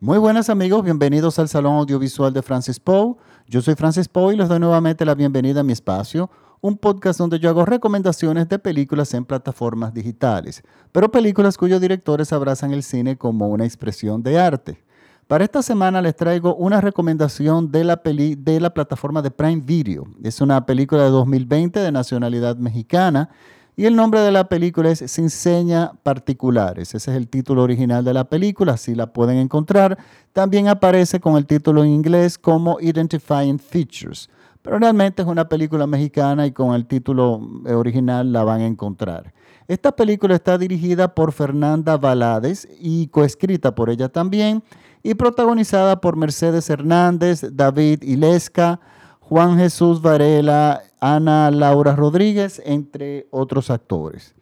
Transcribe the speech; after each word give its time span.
Muy 0.00 0.18
buenas 0.18 0.48
amigos, 0.48 0.84
bienvenidos 0.84 1.40
al 1.40 1.48
Salón 1.48 1.74
Audiovisual 1.74 2.32
de 2.32 2.40
Francis 2.40 2.78
Poe. 2.78 3.16
Yo 3.48 3.60
soy 3.60 3.74
Francis 3.74 4.06
Poe 4.06 4.32
y 4.32 4.36
les 4.36 4.48
doy 4.48 4.60
nuevamente 4.60 5.04
la 5.04 5.16
bienvenida 5.16 5.58
a 5.58 5.64
mi 5.64 5.72
espacio, 5.72 6.30
un 6.60 6.76
podcast 6.76 7.18
donde 7.18 7.40
yo 7.40 7.48
hago 7.48 7.64
recomendaciones 7.64 8.48
de 8.48 8.60
películas 8.60 9.12
en 9.14 9.24
plataformas 9.24 9.92
digitales, 9.92 10.62
pero 10.92 11.10
películas 11.10 11.58
cuyos 11.58 11.80
directores 11.80 12.32
abrazan 12.32 12.72
el 12.72 12.84
cine 12.84 13.18
como 13.18 13.48
una 13.48 13.64
expresión 13.64 14.22
de 14.22 14.38
arte. 14.38 14.84
Para 15.26 15.42
esta 15.42 15.62
semana 15.62 16.00
les 16.00 16.14
traigo 16.14 16.54
una 16.54 16.80
recomendación 16.80 17.72
de 17.72 17.82
la, 17.82 17.96
peli 18.00 18.36
de 18.36 18.60
la 18.60 18.72
plataforma 18.72 19.20
de 19.20 19.32
Prime 19.32 19.62
Video. 19.64 20.06
Es 20.22 20.40
una 20.40 20.64
película 20.64 21.02
de 21.02 21.10
2020 21.10 21.80
de 21.80 21.90
nacionalidad 21.90 22.56
mexicana 22.56 23.30
y 23.78 23.86
el 23.86 23.94
nombre 23.94 24.18
de 24.22 24.32
la 24.32 24.48
película 24.48 24.90
es 24.90 25.04
Sin 25.06 25.30
Seña 25.30 25.92
Particulares. 26.02 26.96
Ese 26.96 27.12
es 27.12 27.16
el 27.16 27.28
título 27.28 27.62
original 27.62 28.04
de 28.04 28.12
la 28.12 28.24
película, 28.24 28.72
así 28.72 28.96
la 28.96 29.12
pueden 29.12 29.36
encontrar. 29.36 29.96
También 30.32 30.66
aparece 30.66 31.20
con 31.20 31.36
el 31.36 31.46
título 31.46 31.84
en 31.84 31.90
inglés 31.90 32.38
como 32.38 32.78
Identifying 32.80 33.60
Features. 33.60 34.30
Pero 34.62 34.80
realmente 34.80 35.22
es 35.22 35.28
una 35.28 35.48
película 35.48 35.86
mexicana 35.86 36.44
y 36.44 36.50
con 36.50 36.74
el 36.74 36.86
título 36.86 37.40
original 37.66 38.32
la 38.32 38.42
van 38.42 38.62
a 38.62 38.66
encontrar. 38.66 39.32
Esta 39.68 39.94
película 39.94 40.34
está 40.34 40.58
dirigida 40.58 41.14
por 41.14 41.30
Fernanda 41.30 41.96
Valades 41.96 42.66
y 42.80 43.06
coescrita 43.06 43.76
por 43.76 43.90
ella 43.90 44.08
también 44.08 44.64
y 45.04 45.14
protagonizada 45.14 46.00
por 46.00 46.16
Mercedes 46.16 46.68
Hernández, 46.68 47.46
David 47.52 48.02
Ilesca, 48.02 48.80
Juan 49.20 49.56
Jesús 49.56 50.02
Varela, 50.02 50.82
Ana 51.00 51.50
Laura 51.50 51.94
Rodríguez, 51.94 52.60
entre 52.64 53.26
otros 53.30 53.70
actores. 53.70 54.34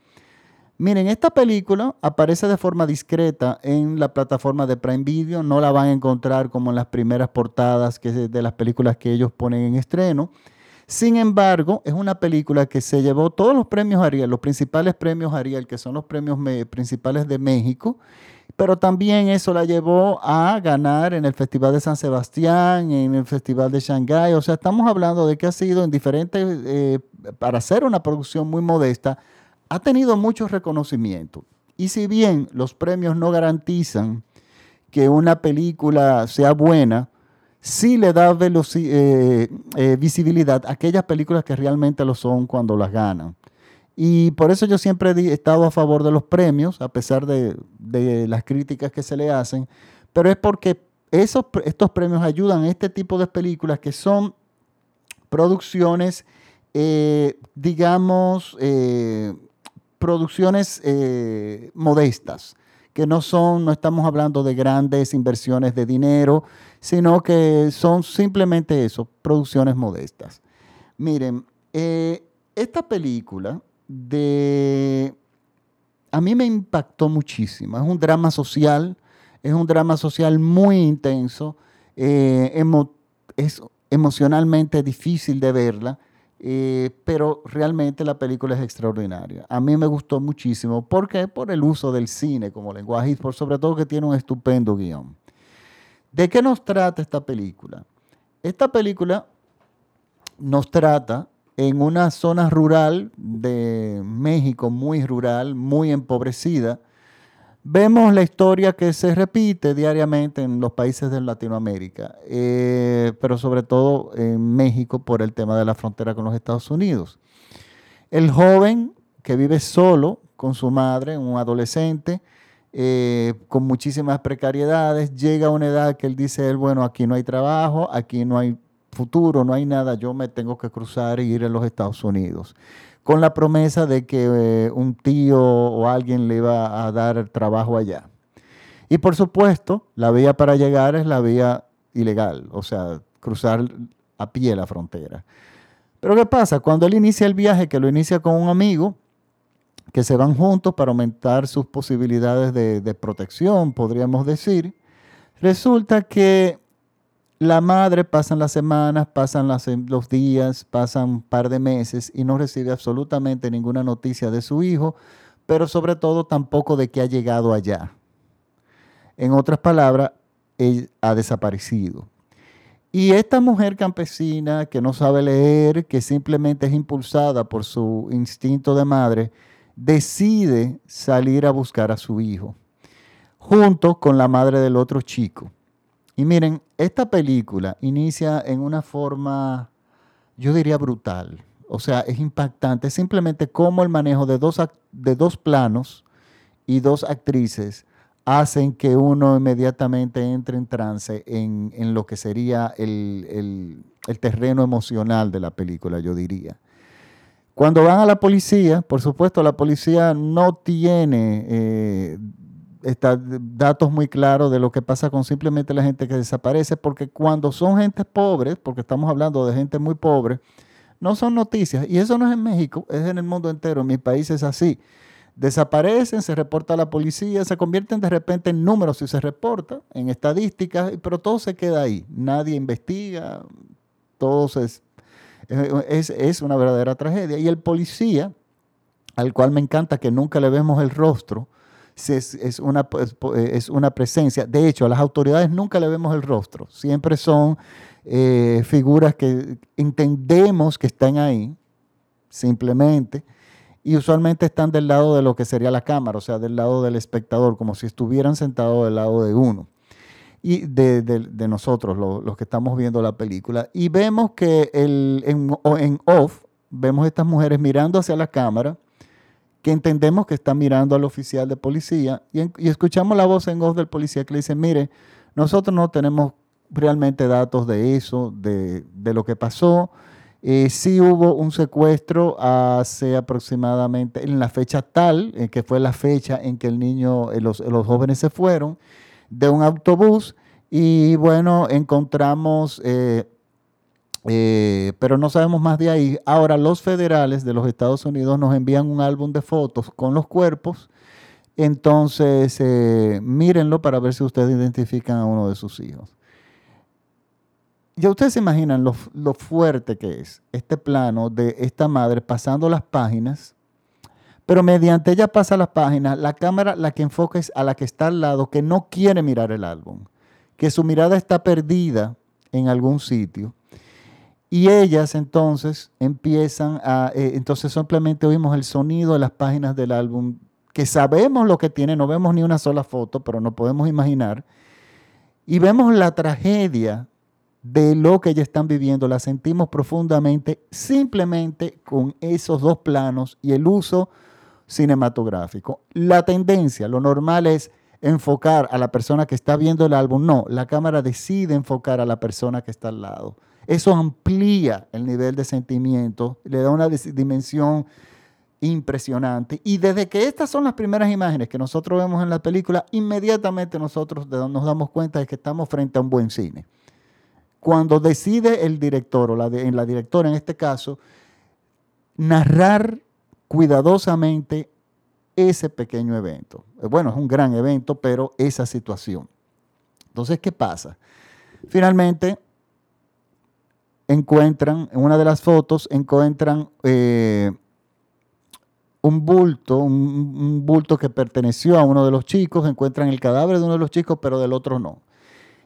Miren, 0.78 1.06
esta 1.06 1.30
película 1.30 1.96
aparece 2.02 2.48
de 2.48 2.58
forma 2.58 2.86
discreta 2.86 3.58
en 3.62 3.98
la 3.98 4.12
plataforma 4.12 4.66
de 4.66 4.76
Prime 4.76 5.04
Video, 5.04 5.42
no 5.42 5.60
la 5.60 5.72
van 5.72 5.86
a 5.86 5.92
encontrar 5.92 6.50
como 6.50 6.70
en 6.70 6.76
las 6.76 6.86
primeras 6.86 7.30
portadas 7.30 7.98
que 7.98 8.12
de 8.12 8.42
las 8.42 8.52
películas 8.52 8.98
que 8.98 9.10
ellos 9.10 9.32
ponen 9.32 9.62
en 9.62 9.76
estreno. 9.76 10.30
Sin 10.88 11.16
embargo, 11.16 11.82
es 11.84 11.92
una 11.92 12.20
película 12.20 12.66
que 12.66 12.80
se 12.80 13.02
llevó 13.02 13.30
todos 13.30 13.54
los 13.56 13.66
premios 13.66 14.00
Ariel, 14.02 14.30
los 14.30 14.38
principales 14.38 14.94
premios 14.94 15.34
Ariel, 15.34 15.66
que 15.66 15.78
son 15.78 15.94
los 15.94 16.04
premios 16.04 16.38
principales 16.70 17.26
de 17.26 17.38
México, 17.38 17.98
pero 18.54 18.78
también 18.78 19.28
eso 19.28 19.52
la 19.52 19.64
llevó 19.64 20.20
a 20.22 20.60
ganar 20.60 21.12
en 21.12 21.24
el 21.24 21.34
Festival 21.34 21.72
de 21.72 21.80
San 21.80 21.96
Sebastián, 21.96 22.92
en 22.92 23.16
el 23.16 23.26
Festival 23.26 23.72
de 23.72 23.80
Shanghái. 23.80 24.34
O 24.34 24.42
sea, 24.42 24.54
estamos 24.54 24.88
hablando 24.88 25.26
de 25.26 25.36
que 25.36 25.48
ha 25.48 25.52
sido 25.52 25.82
en 25.82 25.90
diferentes, 25.90 26.46
eh, 26.64 27.00
para 27.40 27.58
hacer 27.58 27.82
una 27.82 28.02
producción 28.02 28.48
muy 28.48 28.62
modesta, 28.62 29.18
ha 29.68 29.80
tenido 29.80 30.16
mucho 30.16 30.46
reconocimiento. 30.46 31.44
Y 31.76 31.88
si 31.88 32.06
bien 32.06 32.48
los 32.52 32.74
premios 32.74 33.16
no 33.16 33.32
garantizan 33.32 34.22
que 34.90 35.08
una 35.08 35.42
película 35.42 36.28
sea 36.28 36.52
buena, 36.52 37.10
sí 37.66 37.96
le 37.96 38.12
da 38.12 38.36
eh, 38.40 39.48
eh, 39.74 39.96
visibilidad 39.98 40.64
a 40.66 40.72
aquellas 40.72 41.02
películas 41.02 41.42
que 41.42 41.56
realmente 41.56 42.04
lo 42.04 42.14
son 42.14 42.46
cuando 42.46 42.76
las 42.76 42.92
ganan. 42.92 43.34
Y 43.96 44.30
por 44.32 44.52
eso 44.52 44.66
yo 44.66 44.78
siempre 44.78 45.10
he 45.10 45.32
estado 45.32 45.64
a 45.64 45.72
favor 45.72 46.04
de 46.04 46.12
los 46.12 46.22
premios, 46.22 46.80
a 46.80 46.88
pesar 46.88 47.26
de, 47.26 47.56
las 48.28 48.44
críticas 48.44 48.92
que 48.92 49.02
se 49.02 49.16
le 49.16 49.30
hacen, 49.30 49.68
pero 50.12 50.30
es 50.30 50.36
porque 50.36 50.80
esos, 51.10 51.46
estos 51.64 51.90
premios 51.90 52.22
ayudan 52.22 52.62
a 52.62 52.68
este 52.68 52.88
tipo 52.88 53.18
de 53.18 53.26
películas 53.26 53.80
que 53.80 53.90
son 53.90 54.34
producciones, 55.28 56.24
eh, 56.72 57.40
digamos, 57.54 58.56
eh, 58.60 59.34
producciones 59.98 60.80
modestas, 61.74 62.54
que 62.92 63.06
no 63.06 63.20
son, 63.22 63.64
no 63.64 63.72
estamos 63.72 64.06
hablando 64.06 64.42
de 64.42 64.54
grandes 64.54 65.14
inversiones 65.14 65.74
de 65.74 65.84
dinero, 65.84 66.44
sino 66.86 67.20
que 67.20 67.70
son 67.72 68.04
simplemente 68.04 68.84
eso, 68.84 69.08
producciones 69.20 69.74
modestas. 69.74 70.40
Miren, 70.96 71.44
esta 72.54 72.86
película 72.86 73.60
de... 73.88 75.12
A 76.12 76.20
mí 76.20 76.36
me 76.36 76.44
impactó 76.44 77.08
muchísimo. 77.08 77.76
Es 77.76 77.82
un 77.82 77.98
drama 77.98 78.30
social, 78.30 78.96
es 79.42 79.52
un 79.52 79.66
drama 79.66 79.96
social 79.96 80.38
muy 80.38 80.76
intenso, 80.76 81.56
eh, 81.96 82.62
es 83.36 83.60
emocionalmente 83.90 84.80
difícil 84.84 85.40
de 85.40 85.50
verla, 85.50 85.98
eh, 86.38 86.90
pero 87.04 87.42
realmente 87.46 88.04
la 88.04 88.16
película 88.16 88.54
es 88.54 88.62
extraordinaria. 88.62 89.44
A 89.48 89.58
mí 89.58 89.76
me 89.76 89.86
gustó 89.88 90.20
muchísimo. 90.20 90.86
¿Por 90.86 91.08
qué? 91.08 91.26
Por 91.26 91.50
el 91.50 91.64
uso 91.64 91.90
del 91.90 92.06
cine 92.06 92.52
como 92.52 92.72
lenguaje 92.72 93.10
y 93.10 93.16
por 93.16 93.34
sobre 93.34 93.58
todo 93.58 93.74
que 93.74 93.86
tiene 93.86 94.06
un 94.06 94.14
estupendo 94.14 94.76
guion. 94.76 95.16
¿De 96.16 96.30
qué 96.30 96.40
nos 96.40 96.64
trata 96.64 97.02
esta 97.02 97.20
película? 97.20 97.84
Esta 98.42 98.68
película 98.68 99.26
nos 100.38 100.70
trata 100.70 101.28
en 101.58 101.82
una 101.82 102.10
zona 102.10 102.48
rural 102.48 103.12
de 103.18 104.00
México, 104.02 104.70
muy 104.70 105.04
rural, 105.04 105.54
muy 105.54 105.92
empobrecida, 105.92 106.80
vemos 107.64 108.14
la 108.14 108.22
historia 108.22 108.72
que 108.72 108.94
se 108.94 109.14
repite 109.14 109.74
diariamente 109.74 110.40
en 110.40 110.58
los 110.58 110.72
países 110.72 111.10
de 111.10 111.20
Latinoamérica, 111.20 112.16
eh, 112.26 113.12
pero 113.20 113.36
sobre 113.36 113.62
todo 113.62 114.12
en 114.16 114.56
México 114.56 115.00
por 115.00 115.20
el 115.20 115.34
tema 115.34 115.58
de 115.58 115.66
la 115.66 115.74
frontera 115.74 116.14
con 116.14 116.24
los 116.24 116.34
Estados 116.34 116.70
Unidos. 116.70 117.18
El 118.10 118.30
joven 118.30 118.94
que 119.22 119.36
vive 119.36 119.60
solo 119.60 120.20
con 120.36 120.54
su 120.54 120.70
madre, 120.70 121.18
un 121.18 121.36
adolescente, 121.36 122.22
eh, 122.78 123.32
con 123.48 123.62
muchísimas 123.62 124.18
precariedades, 124.18 125.14
llega 125.14 125.46
a 125.46 125.50
una 125.50 125.68
edad 125.68 125.96
que 125.96 126.06
él 126.06 126.14
dice, 126.14 126.50
él, 126.50 126.58
bueno, 126.58 126.84
aquí 126.84 127.06
no 127.06 127.14
hay 127.14 127.22
trabajo, 127.22 127.88
aquí 127.90 128.26
no 128.26 128.36
hay 128.36 128.58
futuro, 128.92 129.44
no 129.44 129.54
hay 129.54 129.64
nada, 129.64 129.94
yo 129.94 130.12
me 130.12 130.28
tengo 130.28 130.58
que 130.58 130.68
cruzar 130.68 131.18
e 131.18 131.24
ir 131.24 131.42
a 131.42 131.48
los 131.48 131.64
Estados 131.64 132.04
Unidos. 132.04 132.54
Con 133.02 133.22
la 133.22 133.32
promesa 133.32 133.86
de 133.86 134.04
que 134.04 134.26
eh, 134.30 134.70
un 134.74 134.94
tío 134.94 135.40
o 135.42 135.88
alguien 135.88 136.28
le 136.28 136.36
iba 136.36 136.86
a 136.86 136.92
dar 136.92 137.30
trabajo 137.30 137.78
allá. 137.78 138.10
Y 138.90 138.98
por 138.98 139.16
supuesto, 139.16 139.86
la 139.94 140.10
vía 140.10 140.36
para 140.36 140.56
llegar 140.56 140.96
es 140.96 141.06
la 141.06 141.22
vía 141.22 141.64
ilegal, 141.94 142.46
o 142.52 142.62
sea, 142.62 143.00
cruzar 143.20 143.64
a 144.18 144.32
pie 144.32 144.54
la 144.54 144.66
frontera. 144.66 145.24
Pero 145.98 146.14
¿qué 146.14 146.26
pasa? 146.26 146.60
Cuando 146.60 146.84
él 146.84 146.92
inicia 146.92 147.26
el 147.26 147.32
viaje, 147.32 147.70
que 147.70 147.80
lo 147.80 147.88
inicia 147.88 148.18
con 148.18 148.34
un 148.34 148.50
amigo, 148.50 148.96
que 149.96 150.04
se 150.04 150.14
van 150.14 150.34
juntos 150.34 150.74
para 150.74 150.90
aumentar 150.90 151.48
sus 151.48 151.64
posibilidades 151.64 152.52
de, 152.52 152.94
protección, 152.94 153.72
podríamos 153.72 154.26
decir, 154.26 154.76
resulta 155.40 156.02
que 156.02 156.58
la 157.38 157.62
madre 157.62 158.04
pasan 158.04 158.38
las 158.38 158.52
semanas, 158.52 159.06
pasan 159.06 159.48
los 159.88 160.08
días, 160.10 160.66
pasan 160.66 161.08
un 161.08 161.22
par 161.22 161.48
de 161.48 161.60
meses 161.60 162.12
y 162.14 162.24
no 162.24 162.36
recibe 162.36 162.72
absolutamente 162.72 163.50
ninguna 163.50 163.82
noticia 163.82 164.30
de 164.30 164.42
su 164.42 164.62
hijo, 164.62 164.96
pero 165.46 165.66
sobre 165.66 165.96
todo 165.96 166.26
tampoco 166.26 166.76
de 166.76 166.90
que 166.90 167.00
ha 167.00 167.06
llegado 167.06 167.54
allá. 167.54 167.94
En 169.16 169.32
otras 169.32 169.60
palabras, 169.60 170.10
ha 171.00 171.14
desaparecido. 171.14 172.06
Y 172.92 173.12
esta 173.12 173.40
mujer 173.40 173.76
campesina 173.76 174.66
que 174.66 174.82
no 174.82 174.92
sabe 174.92 175.22
leer, 175.22 175.86
que 175.86 176.02
simplemente 176.02 176.66
es 176.66 176.74
impulsada 176.74 177.44
por 177.44 177.64
su 177.64 178.10
instinto 178.12 178.74
de 178.74 178.84
madre, 178.84 179.32
decide 179.76 180.80
salir 180.86 181.46
a 181.46 181.52
buscar 181.52 181.92
a 181.92 181.96
su 181.96 182.20
hijo, 182.20 182.56
junto 183.38 184.00
con 184.00 184.18
la 184.18 184.26
madre 184.26 184.58
del 184.58 184.76
otro 184.76 185.02
chico. 185.02 185.52
Y 186.16 186.24
miren, 186.24 186.62
esta 186.78 187.08
película 187.08 187.76
inicia 187.80 188.42
en 188.44 188.60
una 188.60 188.82
forma, 188.82 189.70
yo 190.36 190.54
diría 190.54 190.78
brutal. 190.78 191.44
O 191.68 191.78
sea, 191.78 192.00
es 192.00 192.18
impactante. 192.18 192.90
simplemente 192.90 193.48
cómo 193.48 193.82
el 193.82 193.88
manejo 193.88 194.24
de 194.24 194.38
dos, 194.38 194.60
de 194.92 195.16
dos 195.16 195.36
planos 195.36 196.04
y 196.66 196.80
dos 196.80 197.04
actrices 197.04 197.86
hacen 198.26 198.72
que 198.72 198.96
uno 198.96 199.36
inmediatamente 199.36 200.20
entre 200.20 200.56
en 200.56 200.66
trance 200.66 201.22
en, 201.26 201.94
lo 201.94 202.06
que 202.06 202.16
sería 202.16 202.74
el, 202.76 203.84
terreno 204.20 204.64
emocional 204.64 205.30
de 205.30 205.40
la 205.40 205.52
película, 205.52 206.00
yo 206.00 206.14
diría. 206.14 206.58
Cuando 207.56 207.82
van 207.84 208.00
a 208.00 208.04
la 208.04 208.20
policía, 208.20 208.82
por 208.82 209.00
supuesto, 209.00 209.42
la 209.42 209.56
policía 209.56 210.12
no 210.12 210.56
tiene 210.56 211.46
eh, 211.48 212.18
datos 213.00 213.90
muy 213.90 214.08
claros 214.08 214.52
de 214.52 214.58
lo 214.58 214.70
que 214.70 214.82
pasa 214.82 215.08
con 215.08 215.24
simplemente 215.24 215.72
la 215.72 215.82
gente 215.82 216.06
que 216.06 216.18
desaparece, 216.18 216.76
porque 216.76 217.08
cuando 217.08 217.52
son 217.52 217.78
gente 217.78 218.04
pobre, 218.04 218.56
porque 218.56 218.82
estamos 218.82 219.08
hablando 219.08 219.46
de 219.46 219.54
gente 219.54 219.78
muy 219.78 219.94
pobre, 219.94 220.38
no 221.00 221.16
son 221.16 221.34
noticias. 221.34 221.86
Y 221.88 221.96
eso 221.96 222.18
no 222.18 222.26
es 222.26 222.34
en 222.34 222.42
México, 222.42 222.84
es 222.90 223.06
en 223.06 223.16
el 223.16 223.24
mundo 223.24 223.48
entero. 223.48 223.80
En 223.80 223.86
mi 223.86 223.96
país 223.96 224.28
es 224.28 224.42
así. 224.42 224.78
Desaparecen, 225.34 226.20
se 226.20 226.34
reporta 226.34 226.74
a 226.74 226.76
la 226.76 226.90
policía, 226.90 227.42
se 227.46 227.56
convierten 227.56 228.02
de 228.02 228.10
repente 228.10 228.50
en 228.50 228.64
números 228.64 228.98
si 228.98 229.08
se 229.08 229.18
reporta, 229.18 229.80
en 229.94 230.10
estadísticas, 230.10 230.92
pero 231.00 231.20
todo 231.20 231.38
se 231.38 231.54
queda 231.54 231.80
ahí. 231.80 232.04
Nadie 232.10 232.54
investiga, 232.54 233.46
todo 234.18 234.46
es, 234.62 234.82
es, 235.48 236.10
es 236.10 236.42
una 236.42 236.56
verdadera 236.56 236.94
tragedia. 236.94 237.38
Y 237.38 237.48
el 237.48 237.58
policía, 237.58 238.32
al 239.16 239.32
cual 239.32 239.50
me 239.50 239.60
encanta 239.60 239.98
que 239.98 240.10
nunca 240.10 240.40
le 240.40 240.50
vemos 240.50 240.82
el 240.82 240.90
rostro, 240.90 241.48
es, 241.96 242.60
una, 242.60 242.84
pues, 242.84 243.16
eh, 243.34 243.50
es 243.54 243.68
una 243.68 243.90
presencia. 243.90 244.46
De 244.46 244.68
hecho, 244.68 244.84
a 244.84 244.88
las 244.88 244.98
autoridades 244.98 245.50
nunca 245.50 245.80
le 245.80 245.88
vemos 245.88 246.14
el 246.14 246.22
rostro, 246.22 246.66
siempre 246.70 247.16
son 247.16 247.56
eh, 248.04 248.62
figuras 248.64 249.14
que 249.14 249.58
entendemos 249.76 250.78
que 250.78 250.86
están 250.86 251.16
ahí, 251.16 251.56
simplemente, 252.28 253.24
y 253.82 253.96
usualmente 253.96 254.46
están 254.46 254.72
del 254.72 254.88
lado 254.88 255.16
de 255.16 255.22
lo 255.22 255.36
que 255.36 255.44
sería 255.44 255.70
la 255.70 255.82
cámara, 255.82 256.18
o 256.18 256.20
sea, 256.20 256.38
del 256.38 256.56
lado 256.56 256.82
del 256.82 256.96
espectador, 256.96 257.56
como 257.56 257.74
si 257.74 257.86
estuvieran 257.86 258.36
sentados 258.36 258.84
del 258.84 258.96
lado 258.96 259.24
de 259.24 259.34
uno 259.34 259.68
y 260.48 260.64
de, 260.64 261.48
nosotros, 261.48 261.98
los 261.98 262.36
que 262.36 262.44
estamos 262.44 262.78
viendo 262.78 263.02
la 263.02 263.16
película. 263.16 263.68
Y 263.72 263.88
vemos 263.88 264.30
que 264.36 264.70
el, 264.72 265.24
en, 265.26 265.50
en 265.80 265.98
off, 266.04 266.44
vemos 266.70 267.04
estas 267.04 267.26
mujeres 267.26 267.58
mirando 267.58 267.98
hacia 267.98 268.14
la 268.14 268.28
cámara, 268.28 268.78
que 269.60 269.72
entendemos 269.72 270.24
que 270.24 270.34
están 270.34 270.56
mirando 270.56 270.94
al 270.94 271.02
oficial 271.02 271.48
de 271.48 271.56
policía, 271.56 272.22
y, 272.32 272.48
escuchamos 272.68 273.16
la 273.16 273.26
voz 273.26 273.48
en 273.48 273.58
voz 273.58 273.74
del 273.74 273.88
policía 273.88 274.22
que 274.22 274.34
le 274.34 274.38
dice, 274.38 274.54
mire, 274.54 274.88
nosotros 275.34 275.74
no 275.74 275.90
tenemos 275.90 276.34
realmente 276.70 277.26
datos 277.26 277.66
de 277.66 277.96
eso, 277.96 278.32
de, 278.36 278.84
lo 279.02 279.24
que 279.24 279.34
pasó. 279.34 279.90
Eh, 280.42 280.70
sí 280.70 281.00
hubo 281.00 281.34
un 281.34 281.50
secuestro 281.50 282.36
hace 282.38 283.16
aproximadamente, 283.16 284.22
en 284.22 284.38
la 284.38 284.48
fecha 284.48 284.80
tal, 284.80 285.32
eh, 285.34 285.48
que 285.48 285.64
fue 285.64 285.80
la 285.80 285.92
fecha 285.92 286.38
en 286.40 286.56
que 286.56 286.68
el 286.68 286.78
niño, 286.78 287.32
eh, 287.32 287.40
los, 287.40 287.58
los, 287.58 287.84
jóvenes 287.84 288.20
se 288.20 288.30
fueron, 288.30 288.78
de 289.30 289.48
un 289.48 289.62
autobús, 289.62 290.36
y 290.70 291.16
bueno, 291.16 291.68
encontramos 291.70 292.80
eh, 294.28 294.92
pero 294.98 295.18
no 295.18 295.30
sabemos 295.30 295.60
más 295.60 295.78
de 295.78 295.90
ahí. 295.90 296.18
Ahora, 296.26 296.56
los 296.56 296.82
federales 296.82 297.44
de 297.44 297.52
los 297.52 297.66
Estados 297.66 298.04
Unidos 298.04 298.38
nos 298.38 298.54
envían 298.54 298.86
un 298.90 299.00
álbum 299.00 299.32
de 299.32 299.42
fotos 299.42 299.90
con 299.94 300.14
los 300.14 300.26
cuerpos. 300.26 300.90
Entonces, 301.56 302.56
eh, 302.60 303.20
mírenlo 303.22 303.80
para 303.80 304.00
ver 304.00 304.14
si 304.14 304.24
ustedes 304.24 304.50
identifican 304.50 305.18
a 305.18 305.24
uno 305.24 305.48
de 305.48 305.54
sus 305.54 305.80
hijos. 305.80 306.16
Ya 307.94 308.10
ustedes 308.10 308.34
se 308.34 308.40
imaginan 308.40 308.84
lo, 308.84 308.94
lo 309.14 309.32
fuerte 309.32 309.96
que 309.96 310.20
es 310.20 310.42
este 310.52 310.76
plano 310.76 311.30
de 311.30 311.54
esta 311.58 311.88
madre 311.88 312.20
pasando 312.20 312.68
las 312.68 312.82
páginas, 312.82 313.54
pero 314.46 314.62
mediante 314.62 315.12
ella 315.12 315.28
pasa 315.28 315.56
las 315.56 315.68
páginas, 315.68 316.16
la 316.18 316.32
cámara 316.32 316.76
la 316.76 316.92
que 316.92 317.02
enfoca 317.02 317.38
es 317.38 317.52
a 317.54 317.64
la 317.64 317.74
que 317.74 317.84
está 317.84 318.06
al 318.06 318.20
lado, 318.20 318.48
que 318.48 318.62
no 318.62 318.88
quiere 318.90 319.22
mirar 319.22 319.52
el 319.52 319.64
álbum, 319.64 320.04
que 320.56 320.70
su 320.70 320.84
mirada 320.84 321.16
está 321.16 321.42
perdida 321.42 322.16
en 322.52 322.68
algún 322.68 323.00
sitio 323.00 323.54
y 324.48 324.68
ellas 324.68 325.14
entonces 325.14 325.90
empiezan 325.98 326.80
a, 326.84 327.10
eh, 327.14 327.32
entonces 327.34 327.72
simplemente 327.72 328.26
oímos 328.26 328.54
el 328.54 328.64
sonido 328.64 329.14
de 329.14 329.18
las 329.18 329.32
páginas 329.32 329.74
del 329.74 329.92
álbum, 329.92 330.38
que 330.72 330.86
sabemos 330.86 331.46
lo 331.46 331.58
que 331.58 331.70
tiene, 331.70 331.96
no 331.96 332.06
vemos 332.06 332.34
ni 332.34 332.42
una 332.42 332.58
sola 332.58 332.84
foto, 332.84 333.20
pero 333.20 333.40
no 333.40 333.56
podemos 333.56 333.88
imaginar. 333.88 334.44
Y 335.46 335.58
vemos 335.58 335.94
la 335.94 336.14
tragedia 336.14 337.08
de 337.62 337.96
lo 337.96 338.20
que 338.20 338.30
ellas 338.30 338.44
están 338.44 338.68
viviendo, 338.68 339.08
la 339.08 339.18
sentimos 339.18 339.68
profundamente 339.68 340.62
simplemente 340.70 341.80
con 341.84 342.14
esos 342.20 342.60
dos 342.60 342.78
planos 342.78 343.38
y 343.42 343.52
el 343.52 343.66
uso 343.66 344.10
cinematográfico. 344.66 345.80
La 345.92 346.24
tendencia, 346.24 346.88
lo 346.88 347.00
normal 347.00 347.46
es 347.46 347.70
enfocar 348.00 348.68
a 348.70 348.78
la 348.78 348.92
persona 348.92 349.26
que 349.26 349.34
está 349.34 349.56
viendo 349.56 349.86
el 349.86 349.92
álbum. 349.92 350.24
No, 350.26 350.44
la 350.48 350.66
cámara 350.66 351.02
decide 351.02 351.54
enfocar 351.54 352.00
a 352.00 352.06
la 352.06 352.20
persona 352.20 352.62
que 352.62 352.70
está 352.70 352.88
al 352.88 353.00
lado. 353.00 353.36
Eso 353.66 353.94
amplía 353.94 354.86
el 354.92 355.06
nivel 355.06 355.34
de 355.34 355.44
sentimiento, 355.44 356.38
le 356.44 356.62
da 356.62 356.70
una 356.70 356.88
dimensión 356.88 357.86
impresionante. 358.60 359.60
Y 359.64 359.78
desde 359.78 360.08
que 360.08 360.26
estas 360.26 360.50
son 360.50 360.64
las 360.64 360.74
primeras 360.74 361.10
imágenes 361.10 361.48
que 361.48 361.58
nosotros 361.58 361.98
vemos 362.00 362.22
en 362.22 362.30
la 362.30 362.38
película, 362.40 362.86
inmediatamente 362.92 363.78
nosotros 363.78 364.26
nos 364.28 364.64
damos 364.64 364.90
cuenta 364.90 365.18
de 365.18 365.26
que 365.26 365.34
estamos 365.34 365.68
frente 365.68 365.98
a 365.98 366.02
un 366.02 366.10
buen 366.10 366.30
cine. 366.30 366.64
Cuando 367.58 367.98
decide 367.98 368.64
el 368.64 368.78
director, 368.78 369.30
o 369.32 369.36
la, 369.36 369.46
en 369.46 369.74
la 369.74 369.84
directora 369.84 370.28
en 370.28 370.36
este 370.36 370.56
caso, 370.56 370.98
narrar 372.16 373.00
cuidadosamente 373.48 374.70
ese 375.36 375.68
pequeño 375.68 376.16
evento. 376.16 376.64
Bueno, 376.82 377.10
es 377.10 377.16
un 377.16 377.28
gran 377.28 377.54
evento, 377.54 377.96
pero 377.96 378.32
esa 378.38 378.66
situación. 378.66 379.28
Entonces, 380.08 380.40
¿qué 380.40 380.50
pasa? 380.50 380.96
Finalmente, 381.68 382.38
encuentran, 384.08 384.88
en 384.92 385.00
una 385.00 385.18
de 385.18 385.24
las 385.24 385.42
fotos, 385.42 385.88
encuentran 385.90 386.70
eh, 386.82 387.52
un 389.02 389.24
bulto, 389.24 389.78
un, 389.78 390.64
bulto 390.64 390.96
que 390.96 391.10
perteneció 391.10 391.78
a 391.78 391.84
uno 391.84 392.04
de 392.04 392.10
los 392.10 392.24
chicos, 392.24 392.68
encuentran 392.68 393.08
el 393.08 393.20
cadáver 393.20 393.58
de 393.58 393.64
uno 393.64 393.74
de 393.74 393.78
los 393.78 393.90
chicos, 393.90 394.18
pero 394.20 394.40
del 394.40 394.52
otro 394.52 394.78
no. 394.78 395.02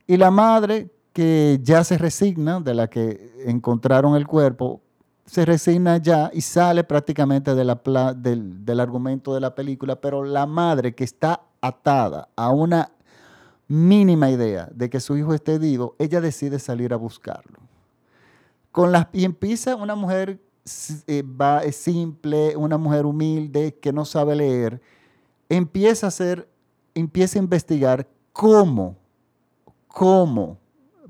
Y 0.06 0.16
la 0.16 0.30
madre, 0.30 0.90
que 1.12 1.60
ya 1.62 1.84
se 1.84 1.96
resigna, 1.96 2.60
de 2.60 2.74
la 2.74 2.88
que 2.88 3.32
encontraron 3.46 4.16
el 4.16 4.26
cuerpo, 4.26 4.82
se 5.30 5.44
resigna 5.44 5.96
ya 5.98 6.28
y 6.34 6.40
sale 6.40 6.82
prácticamente 6.82 7.54
del, 7.54 8.64
del 8.64 8.80
argumento 8.80 9.32
de 9.32 9.38
la 9.38 9.54
película, 9.54 9.94
pero 9.94 10.24
la 10.24 10.44
madre 10.44 10.92
que 10.92 11.04
está 11.04 11.42
atada 11.60 12.28
a 12.34 12.50
una 12.50 12.90
mínima 13.68 14.28
idea 14.28 14.68
de 14.74 14.90
que 14.90 14.98
su 14.98 15.16
hijo 15.16 15.32
esté 15.32 15.60
vivo, 15.60 15.94
ella 16.00 16.20
decide 16.20 16.58
salir 16.58 16.92
a 16.92 16.96
buscarlo. 16.96 17.58
Con 18.72 18.90
las, 18.90 19.06
y 19.12 19.24
empieza 19.24 19.76
una 19.76 19.94
mujer 19.94 20.40
eh, 21.06 21.22
va, 21.22 21.62
simple, 21.70 22.56
una 22.56 22.76
mujer 22.76 23.06
humilde 23.06 23.78
que 23.80 23.92
no 23.92 24.04
sabe 24.04 24.34
leer, 24.34 24.82
empieza 25.48 26.06
a 26.06 26.08
hacer, 26.08 26.48
empieza 26.92 27.38
a 27.38 27.42
investigar 27.42 28.08
cómo, 28.32 28.96
cómo 29.86 30.58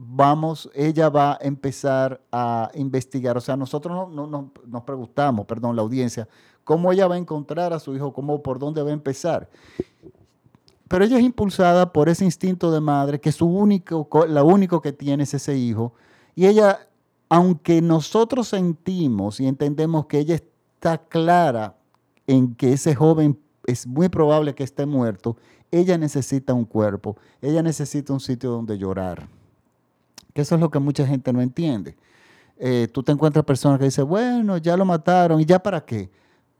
vamos, 0.02 0.70
ella 0.74 1.08
va 1.08 1.32
a 1.32 1.38
empezar 1.40 2.20
a 2.32 2.70
investigar. 2.74 3.36
O 3.36 3.40
sea, 3.40 3.56
nosotros 3.56 4.10
no, 4.12 4.50
nos 4.66 4.82
preguntamos, 4.82 5.46
perdón, 5.46 5.76
la 5.76 5.82
audiencia, 5.82 6.28
cómo 6.64 6.92
ella 6.92 7.06
va 7.06 7.16
a 7.16 7.18
encontrar 7.18 7.72
a 7.72 7.78
su 7.78 7.94
hijo, 7.94 8.12
cómo, 8.12 8.42
por 8.42 8.58
dónde 8.58 8.82
va 8.82 8.90
a 8.90 8.94
empezar. 8.94 9.48
Pero 10.88 11.04
ella 11.04 11.18
es 11.18 11.22
impulsada 11.22 11.92
por 11.92 12.08
ese 12.08 12.24
instinto 12.24 12.70
de 12.72 12.80
madre, 12.80 13.20
que 13.20 13.30
su 13.30 13.46
único, 13.46 14.08
la 14.26 14.42
único 14.42 14.80
que 14.80 14.92
tiene 14.92 15.24
es 15.24 15.34
ese 15.34 15.56
hijo. 15.56 15.92
Y 16.34 16.46
ella 16.46 16.86
aunque 17.30 17.80
nosotros 17.80 18.48
sentimos 18.48 19.38
y 19.38 19.46
entendemos 19.46 20.06
que 20.06 20.18
ella 20.18 20.34
está 20.34 20.98
clara 20.98 21.76
en 22.26 22.56
que 22.56 22.72
ese 22.72 22.94
joven 22.94 23.38
es 23.64 23.86
muy 23.86 24.08
probable 24.08 24.54
que 24.54 24.64
esté 24.64 24.84
muerto, 24.84 25.36
ella 25.70 25.96
necesita 25.96 26.52
un 26.52 26.64
cuerpo, 26.64 27.16
ella 27.40 27.62
necesita 27.62 28.12
un 28.12 28.18
sitio 28.18 28.50
donde 28.50 28.76
llorar. 28.76 29.28
Que 30.32 30.42
eso 30.42 30.54
es 30.54 30.60
lo 30.60 30.70
que 30.70 30.78
mucha 30.78 31.06
gente 31.06 31.32
no 31.32 31.40
entiende. 31.40 31.96
Eh, 32.58 32.88
tú 32.92 33.02
te 33.02 33.12
encuentras 33.12 33.44
personas 33.44 33.78
que 33.78 33.86
dicen, 33.86 34.06
bueno, 34.06 34.58
ya 34.58 34.76
lo 34.76 34.84
mataron, 34.84 35.40
¿y 35.40 35.44
ya 35.44 35.58
para 35.58 35.84
qué? 35.84 36.10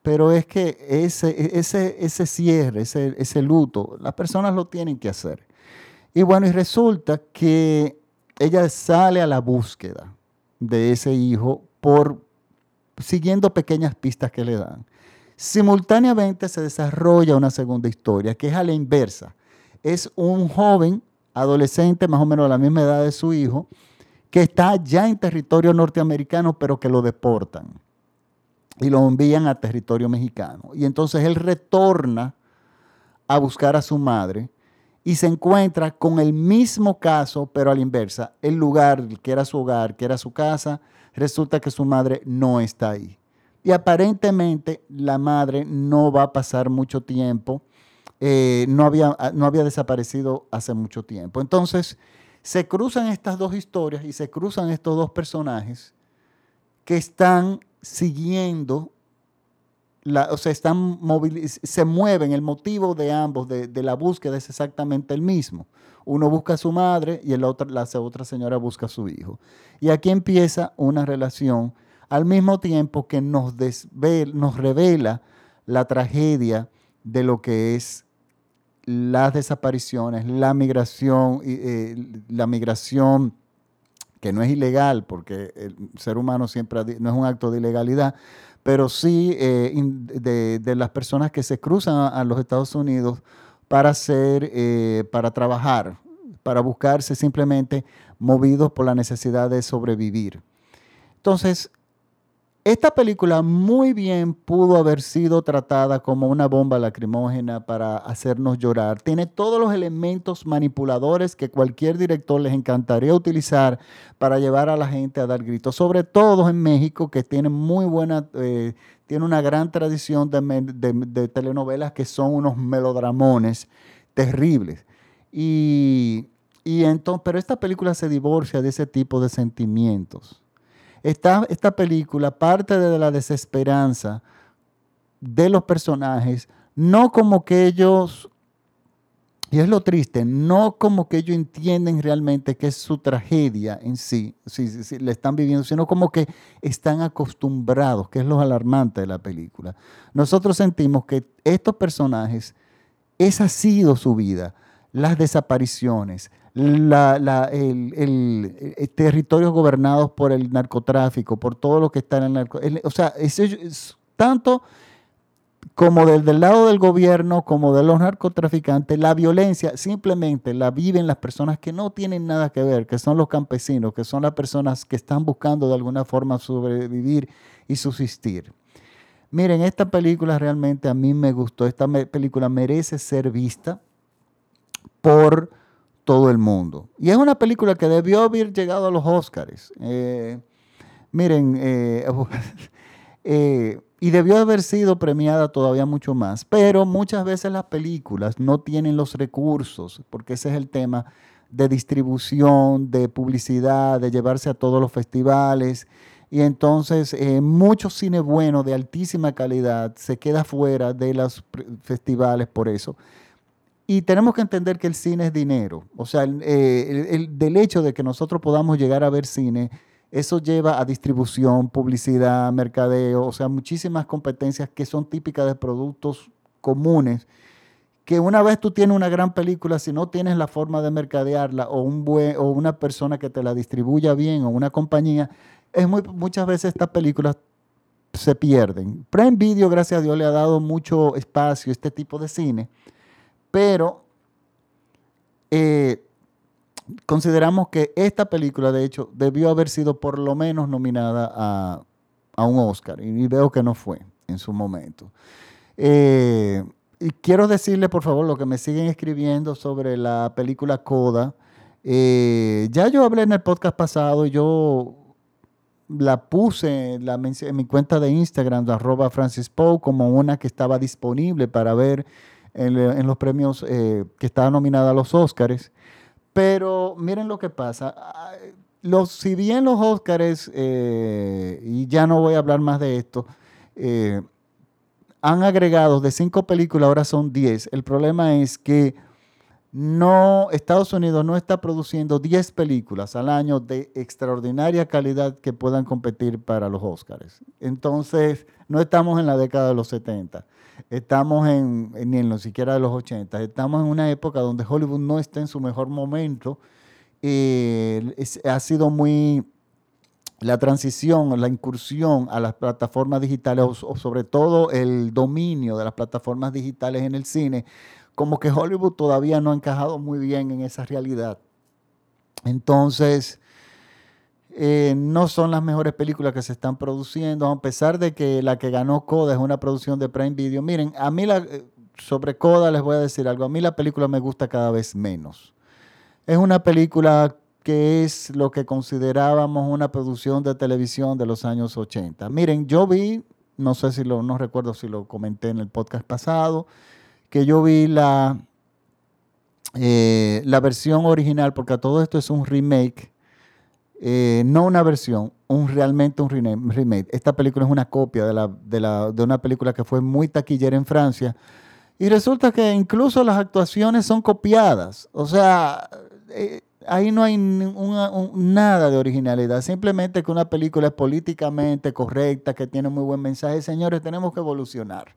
Pero 0.03 0.33
es 0.33 0.47
que 0.47 0.79
ese, 0.89 1.59
ese, 1.59 1.97
ese 1.99 2.27
cierre, 2.27 2.83
ese, 2.83 3.15
ese 3.19 3.43
luto, 3.43 3.99
las 4.01 4.15
personas 4.15 4.55
lo 4.55 4.67
tienen 4.67 4.99
que 4.99 5.11
hacer. 5.11 5.47
Y 6.15 6.23
bueno, 6.23 6.47
y 6.47 6.53
resulta 6.53 7.21
que 7.33 8.01
ella 8.39 8.69
sale 8.69 9.21
a 9.21 9.27
la 9.27 9.41
búsqueda 9.41 10.15
de 10.59 10.93
ese 10.93 11.13
hijo 11.13 11.63
por 11.81 12.23
siguiendo 12.99 13.53
pequeñas 13.53 13.95
pistas 13.95 14.31
que 14.31 14.45
le 14.45 14.57
dan. 14.57 14.87
Simultáneamente 15.37 16.49
se 16.49 16.61
desarrolla 16.61 17.37
una 17.37 17.51
segunda 17.51 17.89
historia 17.89 18.35
que 18.35 18.49
es 18.49 18.55
a 18.55 18.65
la 18.65 18.73
inversa. 18.73 19.35
Es 19.83 20.11
un 20.15 20.49
joven 20.49 21.03
adolescente, 21.35 22.09
más 22.09 22.21
o 22.21 22.27
menos 22.27 22.45
de 22.45 22.51
la 22.51 22.59
misma 22.59 22.83
edad 22.83 23.05
de 23.05 23.13
su 23.13 23.33
hijo, 23.33 23.69
que 24.31 24.43
está 24.43 24.77
ya 24.77 25.09
en 25.09 25.19
territorio 25.19 25.75
norteamericano, 25.75 26.59
pero 26.59 26.79
que 26.79 26.89
lo 26.89 27.03
deportan 27.03 27.81
y 28.81 28.89
lo 28.89 29.07
envían 29.07 29.47
a 29.47 29.55
territorio 29.55 30.09
mexicano. 30.09 30.71
Y 30.75 30.85
entonces 30.85 31.25
él 31.25 31.35
retorna 31.35 32.35
a 33.29 33.39
buscar 33.39 33.77
a 33.77 33.83
su 33.83 33.99
madre 33.99 34.51
y 35.05 35.17
se 35.17 35.27
encuentra 35.27 35.91
con 35.91 36.19
el 36.19 36.33
mismo 36.33 36.99
caso, 36.99 37.47
pero 37.47 37.71
a 37.71 37.75
la 37.75 37.81
inversa. 37.81 38.35
El 38.43 38.57
lugar 38.57 39.07
que 39.23 39.33
era 39.33 39.45
su 39.45 39.59
hogar, 39.59 39.97
que 39.97 40.05
era 40.05 40.19
su 40.19 40.33
casa, 40.33 40.81
resulta 41.15 41.61
que 41.61 41.71
su 41.71 41.85
madre 41.85 42.23
no 42.25 42.61
está 42.61 42.91
ahí. 42.91 43.19
Y 43.63 43.73
aparentemente 43.73 44.83
la 44.89 45.19
madre 45.19 45.65
no 45.65 46.11
va 46.11 46.23
a 46.23 46.33
pasar 46.33 46.71
mucho 46.71 47.03
tiempo, 47.03 47.63
eh, 48.21 48.67
no, 48.69 48.85
había, 48.85 49.17
no 49.35 49.47
había 49.47 49.65
desaparecido 49.65 50.47
hace 50.51 50.75
mucho 50.75 51.03
tiempo. 51.03 51.41
Entonces, 51.41 51.99
se 52.43 52.69
cruzan 52.69 53.09
estas 53.09 53.39
dos 53.39 53.55
historias 53.55 54.05
y 54.05 54.13
se 54.13 54.31
cruzan 54.31 54.71
estos 54.71 54.97
dos 54.97 55.11
personajes 55.11 55.95
que 56.85 56.97
están 56.97 57.61
siguiendo 57.83 58.93
o 60.31 60.37
sea, 60.37 60.53
están 60.53 60.99
se 61.47 61.85
mueven, 61.85 62.33
el 62.33 62.43
motivo 62.43 62.95
de 62.95 63.13
ambos, 63.13 63.49
de, 63.49 63.83
la 63.83 63.95
búsqueda 63.95 64.37
es 64.37 64.49
exactamente 64.49 65.15
el 65.15 65.21
mismo. 65.21 65.67
Uno 66.05 66.31
busca 66.31 66.55
a 66.55 66.57
su 66.57 66.73
madre 66.73 67.21
y 67.23 67.35
el 67.35 67.45
otro, 67.45 67.69
la 67.69 67.87
otra 67.95 68.25
señora 68.25 68.57
busca 68.57 68.87
a 68.87 68.89
su 68.89 69.09
hijo. 69.09 69.39
Y 69.79 69.91
aquí 69.91 70.11
empieza 70.11 70.73
una 70.77 71.05
relación 71.05 71.75
al 72.09 72.25
mismo 72.25 72.59
tiempo 72.61 73.07
que 73.07 73.21
nos, 73.21 73.55
nos 74.33 74.57
revela 74.57 75.23
la 75.67 75.85
tragedia 75.85 76.69
de 77.05 77.23
lo 77.23 77.43
que 77.43 77.77
es 77.77 78.07
las 78.85 79.33
desapariciones, 79.33 80.27
la 80.27 80.55
migración, 80.55 81.41
eh, 81.45 81.97
la 82.29 82.47
migración 82.47 83.35
que 84.21 84.33
no 84.33 84.43
es 84.43 84.51
ilegal, 84.51 85.05
porque 85.05 85.53
el 85.57 85.77
ser 85.97 86.19
humano 86.19 86.47
siempre 86.49 86.85
no 86.99 87.11
es 87.11 87.17
un 87.17 87.25
acto 87.25 87.51
de 87.51 87.59
ilegalidad, 87.59 88.15
pero 88.63 88.89
sí 88.89 89.35
eh, 89.39 89.73
de, 89.75 90.75
las 90.77 90.91
personas 90.91 91.31
que 91.31 91.43
se 91.43 91.59
cruzan 91.59 92.13
a, 92.13 92.23
los 92.25 92.39
Estados 92.39 92.75
Unidos 92.75 93.23
para 93.69 93.91
hacer, 93.91 94.51
eh, 94.53 95.05
para 95.11 95.31
trabajar, 95.31 95.99
para 96.43 96.61
buscarse 96.61 97.15
simplemente 97.15 97.85
movidos 98.19 98.73
por 98.73 98.85
la 98.85 98.95
necesidad 98.95 99.49
de 99.49 99.63
sobrevivir. 99.63 100.43
Entonces, 101.17 101.71
esta 102.63 102.91
película 102.91 103.41
muy 103.41 103.95
bien 103.95 104.35
pudo 104.35 104.77
haber 104.77 105.01
sido 105.01 105.41
tratada 105.41 106.01
como 106.01 106.29
una 106.29 106.47
bomba 106.47 106.79
lacrimógena 106.79 107.65
para 107.65 107.97
hacernos 107.97 108.59
llorar. 108.59 109.01
Tiene 109.01 109.27
todos 109.27 109.59
los 109.59 109.73
elementos 109.73 110.45
manipuladores 110.45 111.37
que 111.37 111.51
cualquier 111.51 111.97
director 111.97 112.39
les 112.39 112.53
encantaría 112.53 113.15
utilizar 113.15 113.79
para 114.19 114.39
llevar 114.39 114.69
a 114.69 114.77
la 114.77 114.89
gente 114.89 115.21
a 115.21 115.27
dar 115.27 115.43
gritos, 115.43 115.75
sobre 115.75 116.05
todo 116.05 116.51
en 116.51 116.61
México, 116.61 117.11
que 117.11 117.25
tiene 117.25 117.49
muy 117.49 117.87
buena, 117.87 118.29
eh, 118.35 118.75
tiene 119.07 119.25
una 119.25 119.41
gran 119.41 119.73
tradición 119.73 120.31
de, 120.31 121.29
telenovelas 121.29 121.93
que 121.93 122.05
son 122.05 122.35
unos 122.35 122.59
melodramones 122.59 123.69
terribles. 124.13 124.85
Y, 125.33 126.29
y 126.63 126.85
entonces, 126.85 127.23
pero 127.25 127.39
esta 127.39 127.59
película 127.59 127.95
se 127.95 128.11
divorcia 128.11 128.61
de 128.61 128.69
ese 128.69 128.87
tipo 128.87 129.19
de 129.23 129.31
sentimientos. 129.31 130.43
Esta, 131.03 131.47
esta 131.49 131.75
película 131.75 132.31
parte 132.31 132.79
de 132.79 132.99
la 132.99 133.11
desesperanza 133.11 134.23
de 135.21 135.49
los 135.49 135.65
personajes, 135.65 136.49
no 136.75 137.13
como 137.13 137.45
que 137.45 137.67
ellos, 137.67 138.31
y 139.51 139.59
es 139.59 139.69
lo 139.69 139.83
triste, 139.83 140.25
no 140.25 140.77
como 140.79 141.09
que 141.09 141.19
ellos 141.19 141.37
entienden 141.37 142.03
realmente 142.03 142.57
que 142.57 142.69
es 142.69 142.77
su 142.77 142.99
tragedia 142.99 143.79
en 143.83 143.97
sí, 143.97 144.35
si, 144.47 144.85
si, 144.85 144.99
le 144.99 145.13
están 145.13 145.37
viviendo, 145.37 145.65
sino 145.65 145.87
como 145.87 146.11
que 146.11 146.27
están 146.63 147.03
acostumbrados, 147.03 148.09
que 148.09 148.21
es 148.21 148.25
lo 148.25 148.41
alarmante 148.41 149.01
de 149.01 149.07
la 149.07 149.19
película. 149.19 149.75
Nosotros 150.15 150.57
sentimos 150.57 151.05
que 151.05 151.27
estos 151.45 151.77
personajes, 151.77 152.55
esa 153.19 153.45
ha 153.45 153.49
sido 153.49 153.97
su 153.97 154.15
vida, 154.15 154.55
las 154.93 155.19
desapariciones, 155.19 156.31
la, 156.55 157.49
el, 157.53 158.91
territorios 158.95 159.53
gobernados 159.53 160.13
por 160.13 160.33
el 160.33 160.53
narcotráfico, 160.53 161.37
por 161.37 161.55
todo 161.55 161.81
lo 161.81 161.91
que 161.91 162.01
está 162.01 162.19
en 162.19 162.25
el 162.25 162.33
narcotráfico. 162.35 162.89
O 162.89 162.91
sea, 162.91 163.09
es, 163.19 163.97
tanto 164.17 164.63
como 165.75 166.05
desde 166.05 166.33
el 166.33 166.41
lado 166.41 166.67
del 166.67 166.79
gobierno, 166.79 167.43
como 167.43 167.75
de 167.75 167.83
los 167.83 168.01
narcotraficantes, 168.01 168.99
la 168.99 169.15
violencia 169.15 169.77
simplemente 169.77 170.53
la 170.53 170.71
viven 170.71 171.07
las 171.07 171.17
personas 171.17 171.59
que 171.59 171.73
no 171.73 171.91
tienen 171.91 172.27
nada 172.27 172.51
que 172.51 172.63
ver, 172.63 172.87
que 172.87 172.99
son 172.99 173.17
los 173.17 173.29
campesinos, 173.29 173.95
que 173.95 174.05
son 174.05 174.23
las 174.23 174.33
personas 174.33 174.85
que 174.85 174.97
están 174.97 175.25
buscando 175.25 175.69
de 175.69 175.75
alguna 175.75 176.05
forma 176.05 176.39
sobrevivir 176.39 177.29
y 177.67 177.77
subsistir. 177.77 178.53
Miren, 179.31 179.63
esta 179.63 179.91
película 179.91 180.39
realmente 180.39 180.89
a 180.89 180.95
mí 180.95 181.15
me 181.15 181.33
gustó, 181.33 181.67
esta 181.67 181.87
película 181.89 182.49
merece 182.49 182.99
ser 182.99 183.31
vista 183.31 183.81
por 185.01 185.51
todo 186.11 186.29
el 186.29 186.39
mundo. 186.39 186.89
Y 186.99 187.11
es 187.11 187.17
una 187.17 187.37
película 187.37 187.77
que 187.77 187.87
debió 187.87 188.23
haber 188.23 188.53
llegado 188.53 188.89
a 188.89 188.91
los 188.91 189.07
Oscars. 189.07 189.73
Eh, 189.79 190.41
miren, 191.13 191.55
eh, 191.57 192.05
eh, 193.23 193.81
y 194.01 194.11
debió 194.11 194.39
haber 194.39 194.65
sido 194.65 194.99
premiada 194.99 195.53
todavía 195.53 195.87
mucho 195.87 196.13
más. 196.13 196.45
Pero 196.45 196.85
muchas 196.85 197.25
veces 197.25 197.53
las 197.53 197.67
películas 197.67 198.41
no 198.41 198.59
tienen 198.59 198.97
los 198.97 199.15
recursos, 199.15 200.03
porque 200.11 200.33
ese 200.33 200.49
es 200.49 200.57
el 200.57 200.69
tema 200.69 201.05
de 201.49 201.69
distribución, 201.69 202.91
de 202.91 203.09
publicidad, 203.09 204.01
de 204.01 204.11
llevarse 204.11 204.51
a 204.51 204.55
todos 204.55 204.81
los 204.81 204.91
festivales. 204.91 205.87
Y 206.29 206.41
entonces 206.41 207.15
mucho 207.41 207.89
cine 207.89 208.19
bueno 208.19 208.65
de 208.65 208.75
altísima 208.75 209.33
calidad 209.33 209.95
se 209.95 210.19
queda 210.19 210.43
fuera 210.43 210.93
de 210.93 211.15
los 211.15 211.45
festivales 211.85 212.49
por 212.49 212.69
eso. 212.69 212.97
Y 213.93 214.03
tenemos 214.03 214.35
que 214.35 214.41
entender 214.41 214.79
que 214.79 214.87
el 214.87 214.95
cine 214.95 215.27
es 215.27 215.33
dinero. 215.33 215.83
O 215.97 216.07
sea, 216.07 216.23
eh, 216.23 217.09
el, 217.11 217.37
del 217.37 217.57
hecho 217.57 217.83
de 217.83 217.93
que 217.93 218.05
nosotros 218.05 218.41
podamos 218.41 218.79
llegar 218.79 219.03
a 219.03 219.11
ver 219.11 219.27
cine, 219.27 219.69
eso 220.13 220.39
lleva 220.39 220.79
a 220.81 220.85
distribución, 220.85 221.69
publicidad, 221.69 222.53
mercadeo, 222.53 223.27
o 223.27 223.33
sea, 223.33 223.49
muchísimas 223.49 224.07
competencias 224.07 224.69
que 224.73 224.87
son 224.87 225.11
típicas 225.11 225.45
de 225.45 225.57
productos 225.57 226.31
comunes, 226.61 227.27
que 228.05 228.21
una 228.21 228.45
vez 228.45 228.61
tú 228.61 228.71
tienes 228.71 228.95
una 228.95 229.09
gran 229.09 229.35
película, 229.35 229.81
si 229.81 229.93
no 229.93 230.09
tienes 230.09 230.37
la 230.37 230.47
forma 230.47 230.83
de 230.83 230.93
mercadearla 230.93 231.69
o, 231.69 231.83
un 231.83 232.05
o 232.39 232.51
una 232.53 232.79
persona 232.79 233.19
que 233.19 233.29
te 233.29 233.43
la 233.43 233.55
distribuya 233.55 234.15
bien 234.15 234.45
o 234.45 234.51
una 234.51 234.71
compañía, 234.71 235.31
es 235.73 235.89
muchas 235.89 236.47
veces 236.47 236.67
estas 236.67 236.91
películas 236.91 237.39
se 238.13 238.37
pierden. 238.37 239.05
Prime 239.11 239.35
Video, 239.35 239.69
gracias 239.69 239.99
a 239.99 240.03
Dios, 240.05 240.17
le 240.17 240.27
ha 240.27 240.31
dado 240.31 240.61
mucho 240.61 241.17
espacio 241.17 241.71
a 241.71 241.73
este 241.73 241.91
tipo 241.91 242.21
de 242.21 242.29
cine 242.29 242.69
pero 243.51 244.05
eh, 245.51 246.07
consideramos 247.07 247.69
que 247.69 247.93
esta 247.97 248.27
película, 248.27 248.73
de 248.73 248.85
hecho, 248.85 249.11
debió 249.15 249.51
haber 249.51 249.69
sido 249.69 250.01
por 250.01 250.19
lo 250.19 250.35
menos 250.35 250.69
nominada 250.69 251.31
a, 251.35 251.85
un 252.45 252.59
Oscar. 252.59 253.03
Y 253.03 253.27
veo 253.27 253.51
que 253.51 253.63
no 253.63 253.75
fue 253.75 254.01
en 254.27 254.39
su 254.39 254.53
momento. 254.53 255.13
Eh, 255.77 256.65
y 256.99 257.11
quiero 257.11 257.49
decirle, 257.49 257.89
por 257.89 258.03
favor, 258.03 258.27
lo 258.27 258.37
que 258.37 258.47
me 258.47 258.57
siguen 258.57 258.87
escribiendo 258.87 259.55
sobre 259.55 259.97
la 259.97 260.33
película 260.35 260.79
Coda. 260.79 261.35
Eh, 261.83 262.69
ya 262.71 262.89
yo 262.89 263.05
hablé 263.05 263.23
en 263.23 263.33
el 263.33 263.43
podcast 263.43 263.77
pasado, 263.77 264.27
yo 264.27 264.95
la 265.89 266.29
puse 266.29 266.95
en, 266.95 267.57
mi 267.57 267.65
cuenta 267.65 267.99
de 267.99 268.11
Instagram, 268.11 268.69
arroba 268.71 269.11
Francis 269.11 269.49
Poe, 269.49 269.81
como 269.81 270.11
una 270.11 270.37
que 270.39 270.47
estaba 270.47 270.79
disponible 270.79 271.49
para 271.49 271.75
ver 271.75 272.07
en, 272.55 273.07
los 273.07 273.17
premios 273.17 273.65
eh, 273.69 274.05
que 274.19 274.27
estaba 274.27 274.51
nominada 274.51 274.91
a 274.91 274.95
los 274.95 275.15
Óscares. 275.15 275.73
Pero 276.33 276.95
miren 276.97 277.29
lo 277.29 277.39
que 277.39 277.51
pasa. 277.51 277.95
Los, 278.83 279.11
si 279.11 279.35
bien 279.35 279.65
los 279.65 279.81
Óscares, 279.81 280.51
eh, 280.55 281.61
y 281.63 281.87
ya 281.87 282.07
no 282.07 282.21
voy 282.21 282.35
a 282.35 282.39
hablar 282.39 282.61
más 282.61 282.81
de 282.81 282.97
esto, 282.97 283.27
eh, 283.77 284.23
han 285.21 285.43
agregado 285.43 286.01
de 286.01 286.11
cinco 286.11 286.47
películas, 286.47 286.89
ahora 286.89 287.05
son 287.05 287.33
diez. 287.33 287.69
El 287.73 287.83
problema 287.83 288.37
es 288.37 288.57
que 288.57 288.95
no, 289.73 290.49
Estados 290.51 290.93
Unidos 290.93 291.25
no 291.25 291.37
está 291.37 291.61
produciendo 291.61 292.19
diez 292.19 292.51
películas 292.51 293.15
al 293.15 293.29
año 293.29 293.61
de 293.61 293.93
extraordinaria 293.95 294.87
calidad 294.87 295.39
que 295.39 295.53
puedan 295.53 295.85
competir 295.85 296.43
para 296.43 296.69
los 296.69 296.83
Óscares. 296.83 297.41
Entonces, 297.61 298.47
no 298.67 298.81
estamos 298.81 299.21
en 299.21 299.27
la 299.27 299.37
década 299.37 299.69
de 299.69 299.75
los 299.75 299.89
70 299.89 300.47
estamos 300.89 301.49
en, 301.49 301.93
ni 301.93 302.19
en 302.19 302.29
lo 302.29 302.39
siquiera 302.39 302.75
de 302.75 302.81
los 302.81 302.93
80, 302.93 303.43
estamos 303.43 303.83
en 303.83 303.89
una 303.89 304.11
época 304.11 304.41
donde 304.41 304.65
Hollywood 304.69 305.01
no 305.01 305.19
está 305.19 305.41
en 305.41 305.49
su 305.49 305.61
mejor 305.61 305.89
momento. 305.89 306.59
Eh, 307.23 308.15
ha 308.45 308.61
sido 308.61 308.89
muy 308.89 309.45
la 310.41 310.59
transición, 310.59 311.39
la 311.39 311.49
incursión 311.49 312.29
a 312.31 312.41
las 312.41 312.55
plataformas 312.55 313.21
digitales 313.21 313.65
o, 313.83 313.97
sobre 313.97 314.25
todo 314.25 314.71
el 314.71 315.13
dominio 315.13 315.77
de 315.77 315.85
las 315.85 315.93
plataformas 315.93 316.53
digitales 316.53 317.03
en 317.03 317.15
el 317.15 317.27
cine, 317.27 317.67
como 318.15 318.41
que 318.41 318.51
Hollywood 318.51 318.93
todavía 318.93 319.41
no 319.41 319.53
ha 319.53 319.55
encajado 319.55 319.99
muy 319.99 320.19
bien 320.19 320.51
en 320.51 320.63
esa 320.63 320.87
realidad. 320.87 321.39
Entonces, 322.45 323.39
eh, 324.57 324.95
no 324.97 325.29
son 325.29 325.51
las 325.51 325.63
mejores 325.63 325.93
películas 325.93 326.33
que 326.33 326.43
se 326.43 326.53
están 326.53 326.77
produciendo, 326.77 327.47
a 327.47 327.61
pesar 327.61 327.99
de 327.99 328.15
que 328.15 328.43
la 328.43 328.59
que 328.59 328.71
ganó 328.71 329.07
Coda 329.07 329.35
es 329.35 329.39
una 329.39 329.61
producción 329.61 329.99
de 329.99 330.09
Prime 330.09 330.31
Video. 330.31 330.61
Miren, 330.63 330.93
a 330.99 331.11
mí 331.11 331.27
la, 331.27 331.39
eh, 331.39 331.65
sobre 331.97 332.37
Coda 332.37 332.71
les 332.71 332.83
voy 332.83 332.97
a 332.97 333.01
decir 333.01 333.29
algo, 333.29 333.45
a 333.45 333.49
mí 333.49 333.61
la 333.61 333.77
película 333.77 334.09
me 334.09 334.19
gusta 334.19 334.49
cada 334.49 334.71
vez 334.71 334.97
menos. 334.97 335.55
Es 336.27 336.37
una 336.37 336.63
película 336.63 337.37
que 337.63 338.05
es 338.05 338.35
lo 338.35 338.51
que 338.51 338.65
considerábamos 338.65 339.69
una 339.71 339.93
producción 339.93 340.43
de 340.43 340.55
televisión 340.55 341.19
de 341.19 341.27
los 341.27 341.45
años 341.45 341.77
80. 341.77 342.29
Miren, 342.31 342.67
yo 342.67 342.87
vi, 342.87 343.23
no 343.57 343.75
sé 343.75 343.93
si 343.93 344.03
lo, 344.03 344.23
no 344.23 344.39
recuerdo 344.39 344.75
si 344.75 344.89
lo 344.89 345.07
comenté 345.07 345.51
en 345.51 345.59
el 345.59 345.69
podcast 345.69 346.05
pasado, 346.05 346.67
que 347.29 347.45
yo 347.47 347.63
vi 347.63 347.87
la, 347.87 348.39
eh, 349.75 350.43
la 350.45 350.61
versión 350.61 351.07
original, 351.07 351.53
porque 351.53 351.79
todo 351.79 352.03
esto 352.03 352.19
es 352.19 352.31
un 352.31 352.45
remake 352.47 353.10
eh, 354.03 354.43
no 354.47 354.65
una 354.65 354.83
versión, 354.83 355.31
un, 355.47 355.69
realmente 355.69 356.23
un 356.23 356.31
remake. 356.31 357.07
Esta 357.11 357.37
película 357.37 357.67
es 357.67 357.71
una 357.71 357.85
copia 357.85 358.25
de, 358.25 358.33
la, 358.33 358.49
de, 359.13 359.23
una 359.23 359.43
película 359.43 359.75
que 359.75 359.85
fue 359.85 360.01
muy 360.01 360.27
taquillera 360.27 360.75
en 360.75 360.87
Francia. 360.87 361.37
Y 361.99 362.09
resulta 362.09 362.51
que 362.51 362.73
incluso 362.73 363.23
las 363.23 363.37
actuaciones 363.37 364.07
son 364.07 364.23
copiadas. 364.23 365.07
O 365.13 365.27
sea, 365.27 365.91
eh, 366.31 366.63
ahí 366.87 367.13
no 367.13 367.23
hay 367.23 367.37
nada 367.37 368.91
de 368.91 368.97
originalidad. 368.97 369.61
Simplemente 369.61 370.23
que 370.23 370.33
una 370.33 370.49
película 370.49 370.87
es 370.87 370.95
políticamente 370.95 371.93
correcta, 371.93 372.55
que 372.55 372.67
tiene 372.67 372.89
muy 372.89 373.03
buen 373.03 373.21
mensaje. 373.21 373.61
Señores, 373.61 374.01
tenemos 374.01 374.33
que 374.33 374.41
evolucionar. 374.41 375.15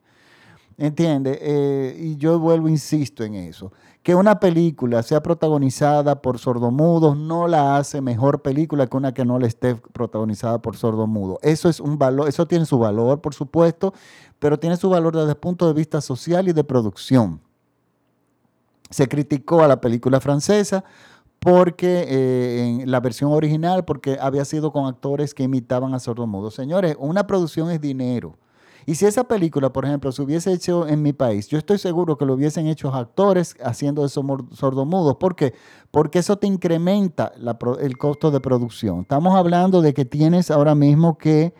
¿Entiendes? 0.77 1.37
Eh, 1.39 1.95
y 1.97 2.17
yo 2.17 2.37
vuelvo, 2.37 2.67
insisto 2.67 3.23
en 3.23 3.35
eso. 3.35 3.71
Que 4.03 4.15
una 4.15 4.39
película 4.39 5.01
sea 5.01 5.23
protagonizada 5.23 6.21
por 6.21 6.37
sordomudos 6.37 7.17
no 7.17 7.47
la 7.47 7.77
hace 7.77 8.01
mejor 8.01 8.41
película 8.41 8.85
que 8.87 8.97
una 8.97 9.13
que 9.13 9.23
no 9.23 9.39
le 9.39 9.47
esté 9.47 9.75
protagonizada 9.75 10.61
por 10.61 10.75
sordomudos. 10.75 11.39
Eso 11.41 11.69
es 11.69 11.79
un 11.79 11.97
valor, 11.97 12.27
eso 12.27 12.45
tiene 12.45 12.65
su 12.65 12.77
valor, 12.77 13.21
por 13.21 13.33
supuesto, 13.33 13.93
pero 14.39 14.59
tiene 14.59 14.75
su 14.75 14.89
valor 14.89 15.15
desde 15.15 15.31
el 15.31 15.37
punto 15.37 15.65
de 15.67 15.73
vista 15.73 16.01
social 16.01 16.47
y 16.49 16.53
de 16.53 16.65
producción. 16.65 17.39
Se 18.89 19.07
criticó 19.07 19.63
a 19.63 19.67
la 19.67 19.79
película 19.79 20.19
francesa 20.19 20.83
porque 21.39 22.05
eh, 22.07 22.79
en 22.81 22.91
la 22.91 23.01
versión 23.01 23.31
original, 23.33 23.83
porque 23.83 24.17
había 24.19 24.45
sido 24.45 24.71
con 24.71 24.85
actores 24.85 25.33
que 25.33 25.43
imitaban 25.43 25.93
a 25.93 25.99
sordomudos. 25.99 26.55
Señores, 26.55 26.95
una 26.99 27.27
producción 27.27 27.69
es 27.69 27.81
dinero. 27.81 28.37
Y 28.85 28.95
si 28.95 29.05
esa 29.05 29.23
película, 29.25 29.71
por 29.71 29.85
ejemplo, 29.85 30.11
se 30.11 30.21
hubiese 30.21 30.51
hecho 30.51 30.87
en 30.87 31.01
mi 31.01 31.13
país, 31.13 31.47
yo 31.47 31.57
estoy 31.57 31.77
seguro 31.77 32.17
que 32.17 32.25
lo 32.25 32.33
hubiesen 32.33 32.67
hecho 32.67 32.93
actores 32.93 33.55
haciendo 33.63 34.05
esos 34.05 34.25
sordomudos. 34.51 35.15
¿Por 35.17 35.35
qué? 35.35 35.53
Porque 35.91 36.19
eso 36.19 36.37
te 36.37 36.47
incrementa 36.47 37.31
el 37.79 37.97
costo 37.97 38.31
de 38.31 38.39
producción. 38.39 39.01
Estamos 39.01 39.35
hablando 39.35 39.81
de 39.81 39.93
que 39.93 40.05
tienes 40.05 40.51
ahora 40.51 40.75
mismo 40.75 41.17
que 41.17 41.53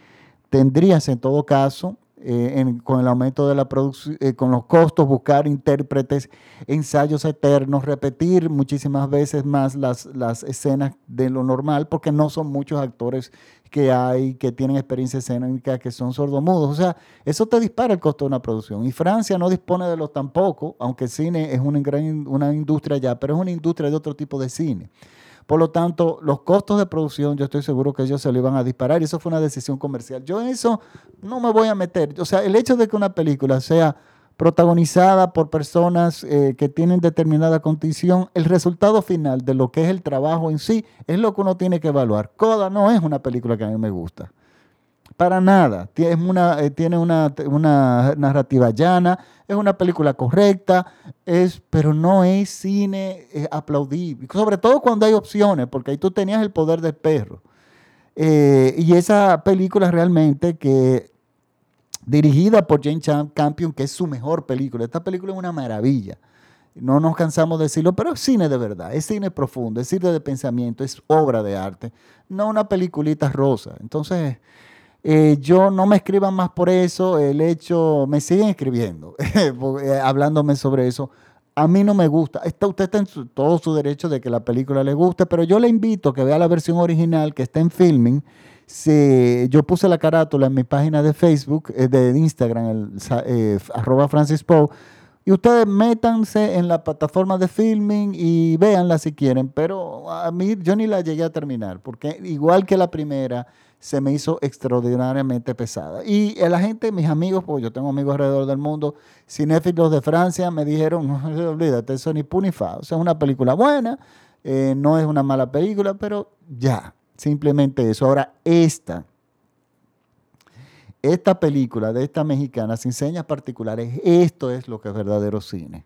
tendrías 0.49 1.07
en 1.07 1.19
todo 1.19 1.45
caso 1.45 1.97
eh, 2.25 2.77
con 2.83 2.99
el 2.99 3.07
aumento 3.07 3.47
de 3.49 3.55
la 3.55 3.67
producción, 3.67 4.17
eh, 4.21 4.33
con 4.33 4.51
los 4.51 4.65
costos, 4.65 5.07
buscar 5.07 5.45
intérpretes, 5.45 6.29
ensayos 6.67 7.25
eternos, 7.25 7.83
repetir 7.85 8.49
muchísimas 8.49 9.09
veces 9.09 9.43
más 9.45 9.75
las, 9.75 10.05
las 10.07 10.43
escenas 10.43 10.93
de 11.07 11.29
lo 11.29 11.43
normal, 11.43 11.87
porque 11.87 12.11
no 12.11 12.29
son 12.29 12.47
muchos 12.47 12.79
actores 12.79 13.31
que 13.69 13.91
hay 13.91 14.35
que 14.35 14.51
tienen 14.51 14.77
experiencia 14.77 15.17
escénica 15.19 15.79
que 15.79 15.91
son 15.91 16.13
sordomudos. 16.13 16.69
O 16.69 16.75
sea, 16.75 16.95
eso 17.25 17.47
te 17.47 17.59
dispara 17.59 17.93
el 17.93 17.99
costo 17.99 18.25
de 18.25 18.27
una 18.27 18.41
producción. 18.41 18.85
Y 18.85 18.91
Francia 18.91 19.37
no 19.37 19.49
dispone 19.49 19.87
de 19.87 19.97
los 19.97 20.13
tampoco, 20.13 20.75
aunque 20.79 21.05
el 21.05 21.09
cine 21.09 21.53
es 21.53 21.59
una, 21.59 21.79
gran, 21.79 22.27
una 22.27 22.53
industria 22.53 22.97
ya, 22.97 23.19
pero 23.19 23.33
es 23.33 23.41
una 23.41 23.51
industria 23.51 23.89
de 23.89 23.95
otro 23.95 24.15
tipo 24.15 24.39
de 24.39 24.49
cine. 24.49 24.89
Por 25.45 25.59
lo 25.59 25.69
tanto, 25.69 26.19
los 26.21 26.41
costos 26.41 26.77
de 26.77 26.85
producción, 26.85 27.37
yo 27.37 27.45
estoy 27.45 27.63
seguro 27.63 27.93
que 27.93 28.03
ellos 28.03 28.21
se 28.21 28.31
lo 28.31 28.39
iban 28.39 28.55
a 28.55 28.63
disparar 28.63 29.01
y 29.01 29.05
eso 29.05 29.19
fue 29.19 29.31
una 29.31 29.41
decisión 29.41 29.77
comercial. 29.77 30.23
Yo 30.23 30.41
en 30.41 30.47
eso 30.47 30.79
no 31.21 31.39
me 31.39 31.51
voy 31.51 31.67
a 31.67 31.75
meter. 31.75 32.19
O 32.19 32.25
sea, 32.25 32.43
el 32.43 32.55
hecho 32.55 32.75
de 32.75 32.87
que 32.87 32.95
una 32.95 33.13
película 33.13 33.59
sea 33.61 33.95
protagonizada 34.37 35.31
por 35.33 35.49
personas 35.49 36.23
eh, 36.23 36.55
que 36.57 36.69
tienen 36.69 36.99
determinada 36.99 37.61
condición, 37.61 38.29
el 38.33 38.45
resultado 38.45 39.01
final 39.01 39.41
de 39.41 39.53
lo 39.53 39.71
que 39.71 39.83
es 39.83 39.89
el 39.89 40.01
trabajo 40.01 40.49
en 40.49 40.59
sí 40.59 40.85
es 41.07 41.19
lo 41.19 41.33
que 41.33 41.41
uno 41.41 41.57
tiene 41.57 41.79
que 41.79 41.89
evaluar. 41.89 42.31
Coda 42.35 42.69
no 42.69 42.91
es 42.91 43.01
una 43.01 43.19
película 43.19 43.57
que 43.57 43.63
a 43.63 43.69
mí 43.69 43.77
me 43.77 43.89
gusta. 43.89 44.31
Para 45.17 45.39
nada. 45.39 45.87
Tiene 45.93 46.15
una, 46.15 46.59
eh, 46.61 46.71
tiene 46.71 46.97
una, 46.97 47.33
narrativa 48.17 48.71
llana, 48.71 49.19
es 49.47 49.55
una 49.55 49.77
película 49.77 50.13
correcta, 50.13 50.85
es, 51.25 51.61
pero 51.69 51.93
no 51.93 52.23
es 52.23 52.49
cine 52.49 53.27
eh, 53.33 53.47
aplaudible. 53.51 54.27
Sobre 54.31 54.57
todo 54.57 54.81
cuando 54.81 55.05
hay 55.05 55.13
opciones, 55.13 55.67
porque 55.67 55.91
ahí 55.91 55.97
tú 55.97 56.11
tenías 56.11 56.41
el 56.41 56.51
poder 56.51 56.81
del 56.81 56.95
perro. 56.95 57.41
Eh, 58.15 58.75
y 58.77 58.93
esa 58.93 59.43
película 59.43 59.89
realmente 59.89 60.57
que 60.57 61.11
dirigida 62.05 62.65
por 62.67 62.81
Jane 62.83 63.29
Campion, 63.33 63.71
que 63.71 63.83
es 63.83 63.91
su 63.91 64.07
mejor 64.07 64.45
película. 64.45 64.83
Esta 64.83 65.03
película 65.03 65.33
es 65.33 65.39
una 65.39 65.51
maravilla. 65.51 66.17
No 66.75 66.99
nos 66.99 67.15
cansamos 67.15 67.59
de 67.59 67.65
decirlo, 67.65 67.93
pero 67.93 68.13
es 68.13 68.19
cine 68.19 68.49
de 68.49 68.57
verdad, 68.57 68.93
es 68.95 69.05
cine 69.05 69.29
profundo, 69.29 69.79
es 69.79 69.87
cine 69.87 70.11
de 70.11 70.19
pensamiento, 70.19 70.83
es 70.83 71.01
obra 71.05 71.43
de 71.43 71.55
arte, 71.55 71.93
no 72.29 72.47
una 72.47 72.67
peliculita 72.67 73.29
rosa. 73.29 73.75
Entonces, 73.79 74.37
eh, 75.05 75.37
yo 75.41 75.69
no 75.69 75.85
me 75.85 75.97
escriban 75.97 76.33
más 76.33 76.51
por 76.51 76.69
eso, 76.69 77.19
el 77.19 77.41
hecho, 77.41 78.05
me 78.07 78.21
siguen 78.21 78.47
escribiendo, 78.47 79.15
eh, 79.35 79.99
hablándome 80.01 80.55
sobre 80.55 80.87
eso. 80.87 81.09
A 81.55 81.67
mí 81.67 81.83
no 81.83 81.93
me 81.93 82.07
gusta. 82.07 82.39
Está, 82.45 82.67
usted 82.67 82.85
está 82.85 82.97
en 82.99 83.29
todo 83.33 83.59
su 83.59 83.75
derecho 83.75 84.07
de 84.07 84.21
que 84.21 84.29
la 84.29 84.43
película 84.45 84.83
le 84.83 84.93
guste, 84.93 85.25
pero 85.25 85.43
yo 85.43 85.59
le 85.59 85.67
invito 85.67 86.09
a 86.09 86.13
que 86.13 86.23
vea 86.23 86.39
la 86.39 86.47
versión 86.47 86.77
original 86.77 87.33
que 87.33 87.43
está 87.43 87.59
en 87.59 87.69
filming. 87.69 88.23
yo 89.49 89.63
puse 89.63 89.89
la 89.89 89.97
carátula 89.97 90.47
en 90.47 90.53
mi 90.53 90.63
página 90.63 91.03
de 91.03 91.13
Facebook, 91.13 91.71
eh, 91.75 91.89
de 91.89 92.17
Instagram, 92.17 92.97
el, 93.25 93.59
arroba 93.73 94.07
Francis 94.07 94.43
Poe, 94.43 94.69
y 95.25 95.31
ustedes 95.31 95.67
métanse 95.67 96.55
en 96.57 96.67
la 96.69 96.83
plataforma 96.83 97.37
de 97.37 97.49
filming 97.49 98.13
y 98.15 98.57
véanla 98.57 98.97
si 98.97 99.13
quieren, 99.13 99.49
pero 99.49 100.09
a 100.09 100.31
mí 100.31 100.55
yo 100.61 100.75
ni 100.75 100.87
la 100.87 101.01
llegué 101.01 101.23
a 101.23 101.29
terminar, 101.29 101.81
porque 101.81 102.19
igual 102.23 102.65
que 102.65 102.77
la 102.77 102.89
primera, 102.89 103.47
se 103.83 103.99
me 103.99 104.13
hizo 104.13 104.39
extraordinariamente 104.41 105.53
pesada. 105.53 106.05
Y 106.05 106.35
la 106.35 106.57
gente, 106.61 106.89
mis 106.93 107.05
amigos, 107.05 107.43
pues 107.43 107.61
yo 107.61 107.73
tengo 107.73 107.89
amigos 107.89 108.13
alrededor 108.13 108.45
del 108.45 108.57
mundo, 108.57 108.95
cinéfilos 109.27 109.91
de 109.91 110.01
Francia, 110.01 110.49
me 110.51 110.63
dijeron, 110.63 111.05
no 111.05 111.49
olvídate, 111.49 111.93
eso 111.93 112.13
ni 112.13 112.23
punifa. 112.23 112.77
O 112.77 112.83
sea, 112.83 112.97
es 112.97 113.01
una 113.01 113.19
película 113.19 113.55
buena, 113.55 113.99
eh, 114.41 114.73
no 114.77 114.97
es 114.97 115.05
una 115.05 115.21
mala 115.21 115.51
película, 115.51 115.95
pero 115.95 116.31
ya, 116.57 116.95
simplemente 117.17 117.89
eso. 117.89 118.05
Ahora, 118.05 118.31
esta, 118.45 119.05
esta 121.01 121.37
película 121.37 121.91
de 121.91 122.05
esta 122.05 122.23
mexicana, 122.23 122.77
sin 122.77 122.93
señas 122.93 123.25
particulares, 123.25 123.99
esto 124.05 124.49
es 124.49 124.69
lo 124.69 124.79
que 124.79 124.87
es 124.87 124.95
verdadero 124.95 125.41
cine. 125.41 125.85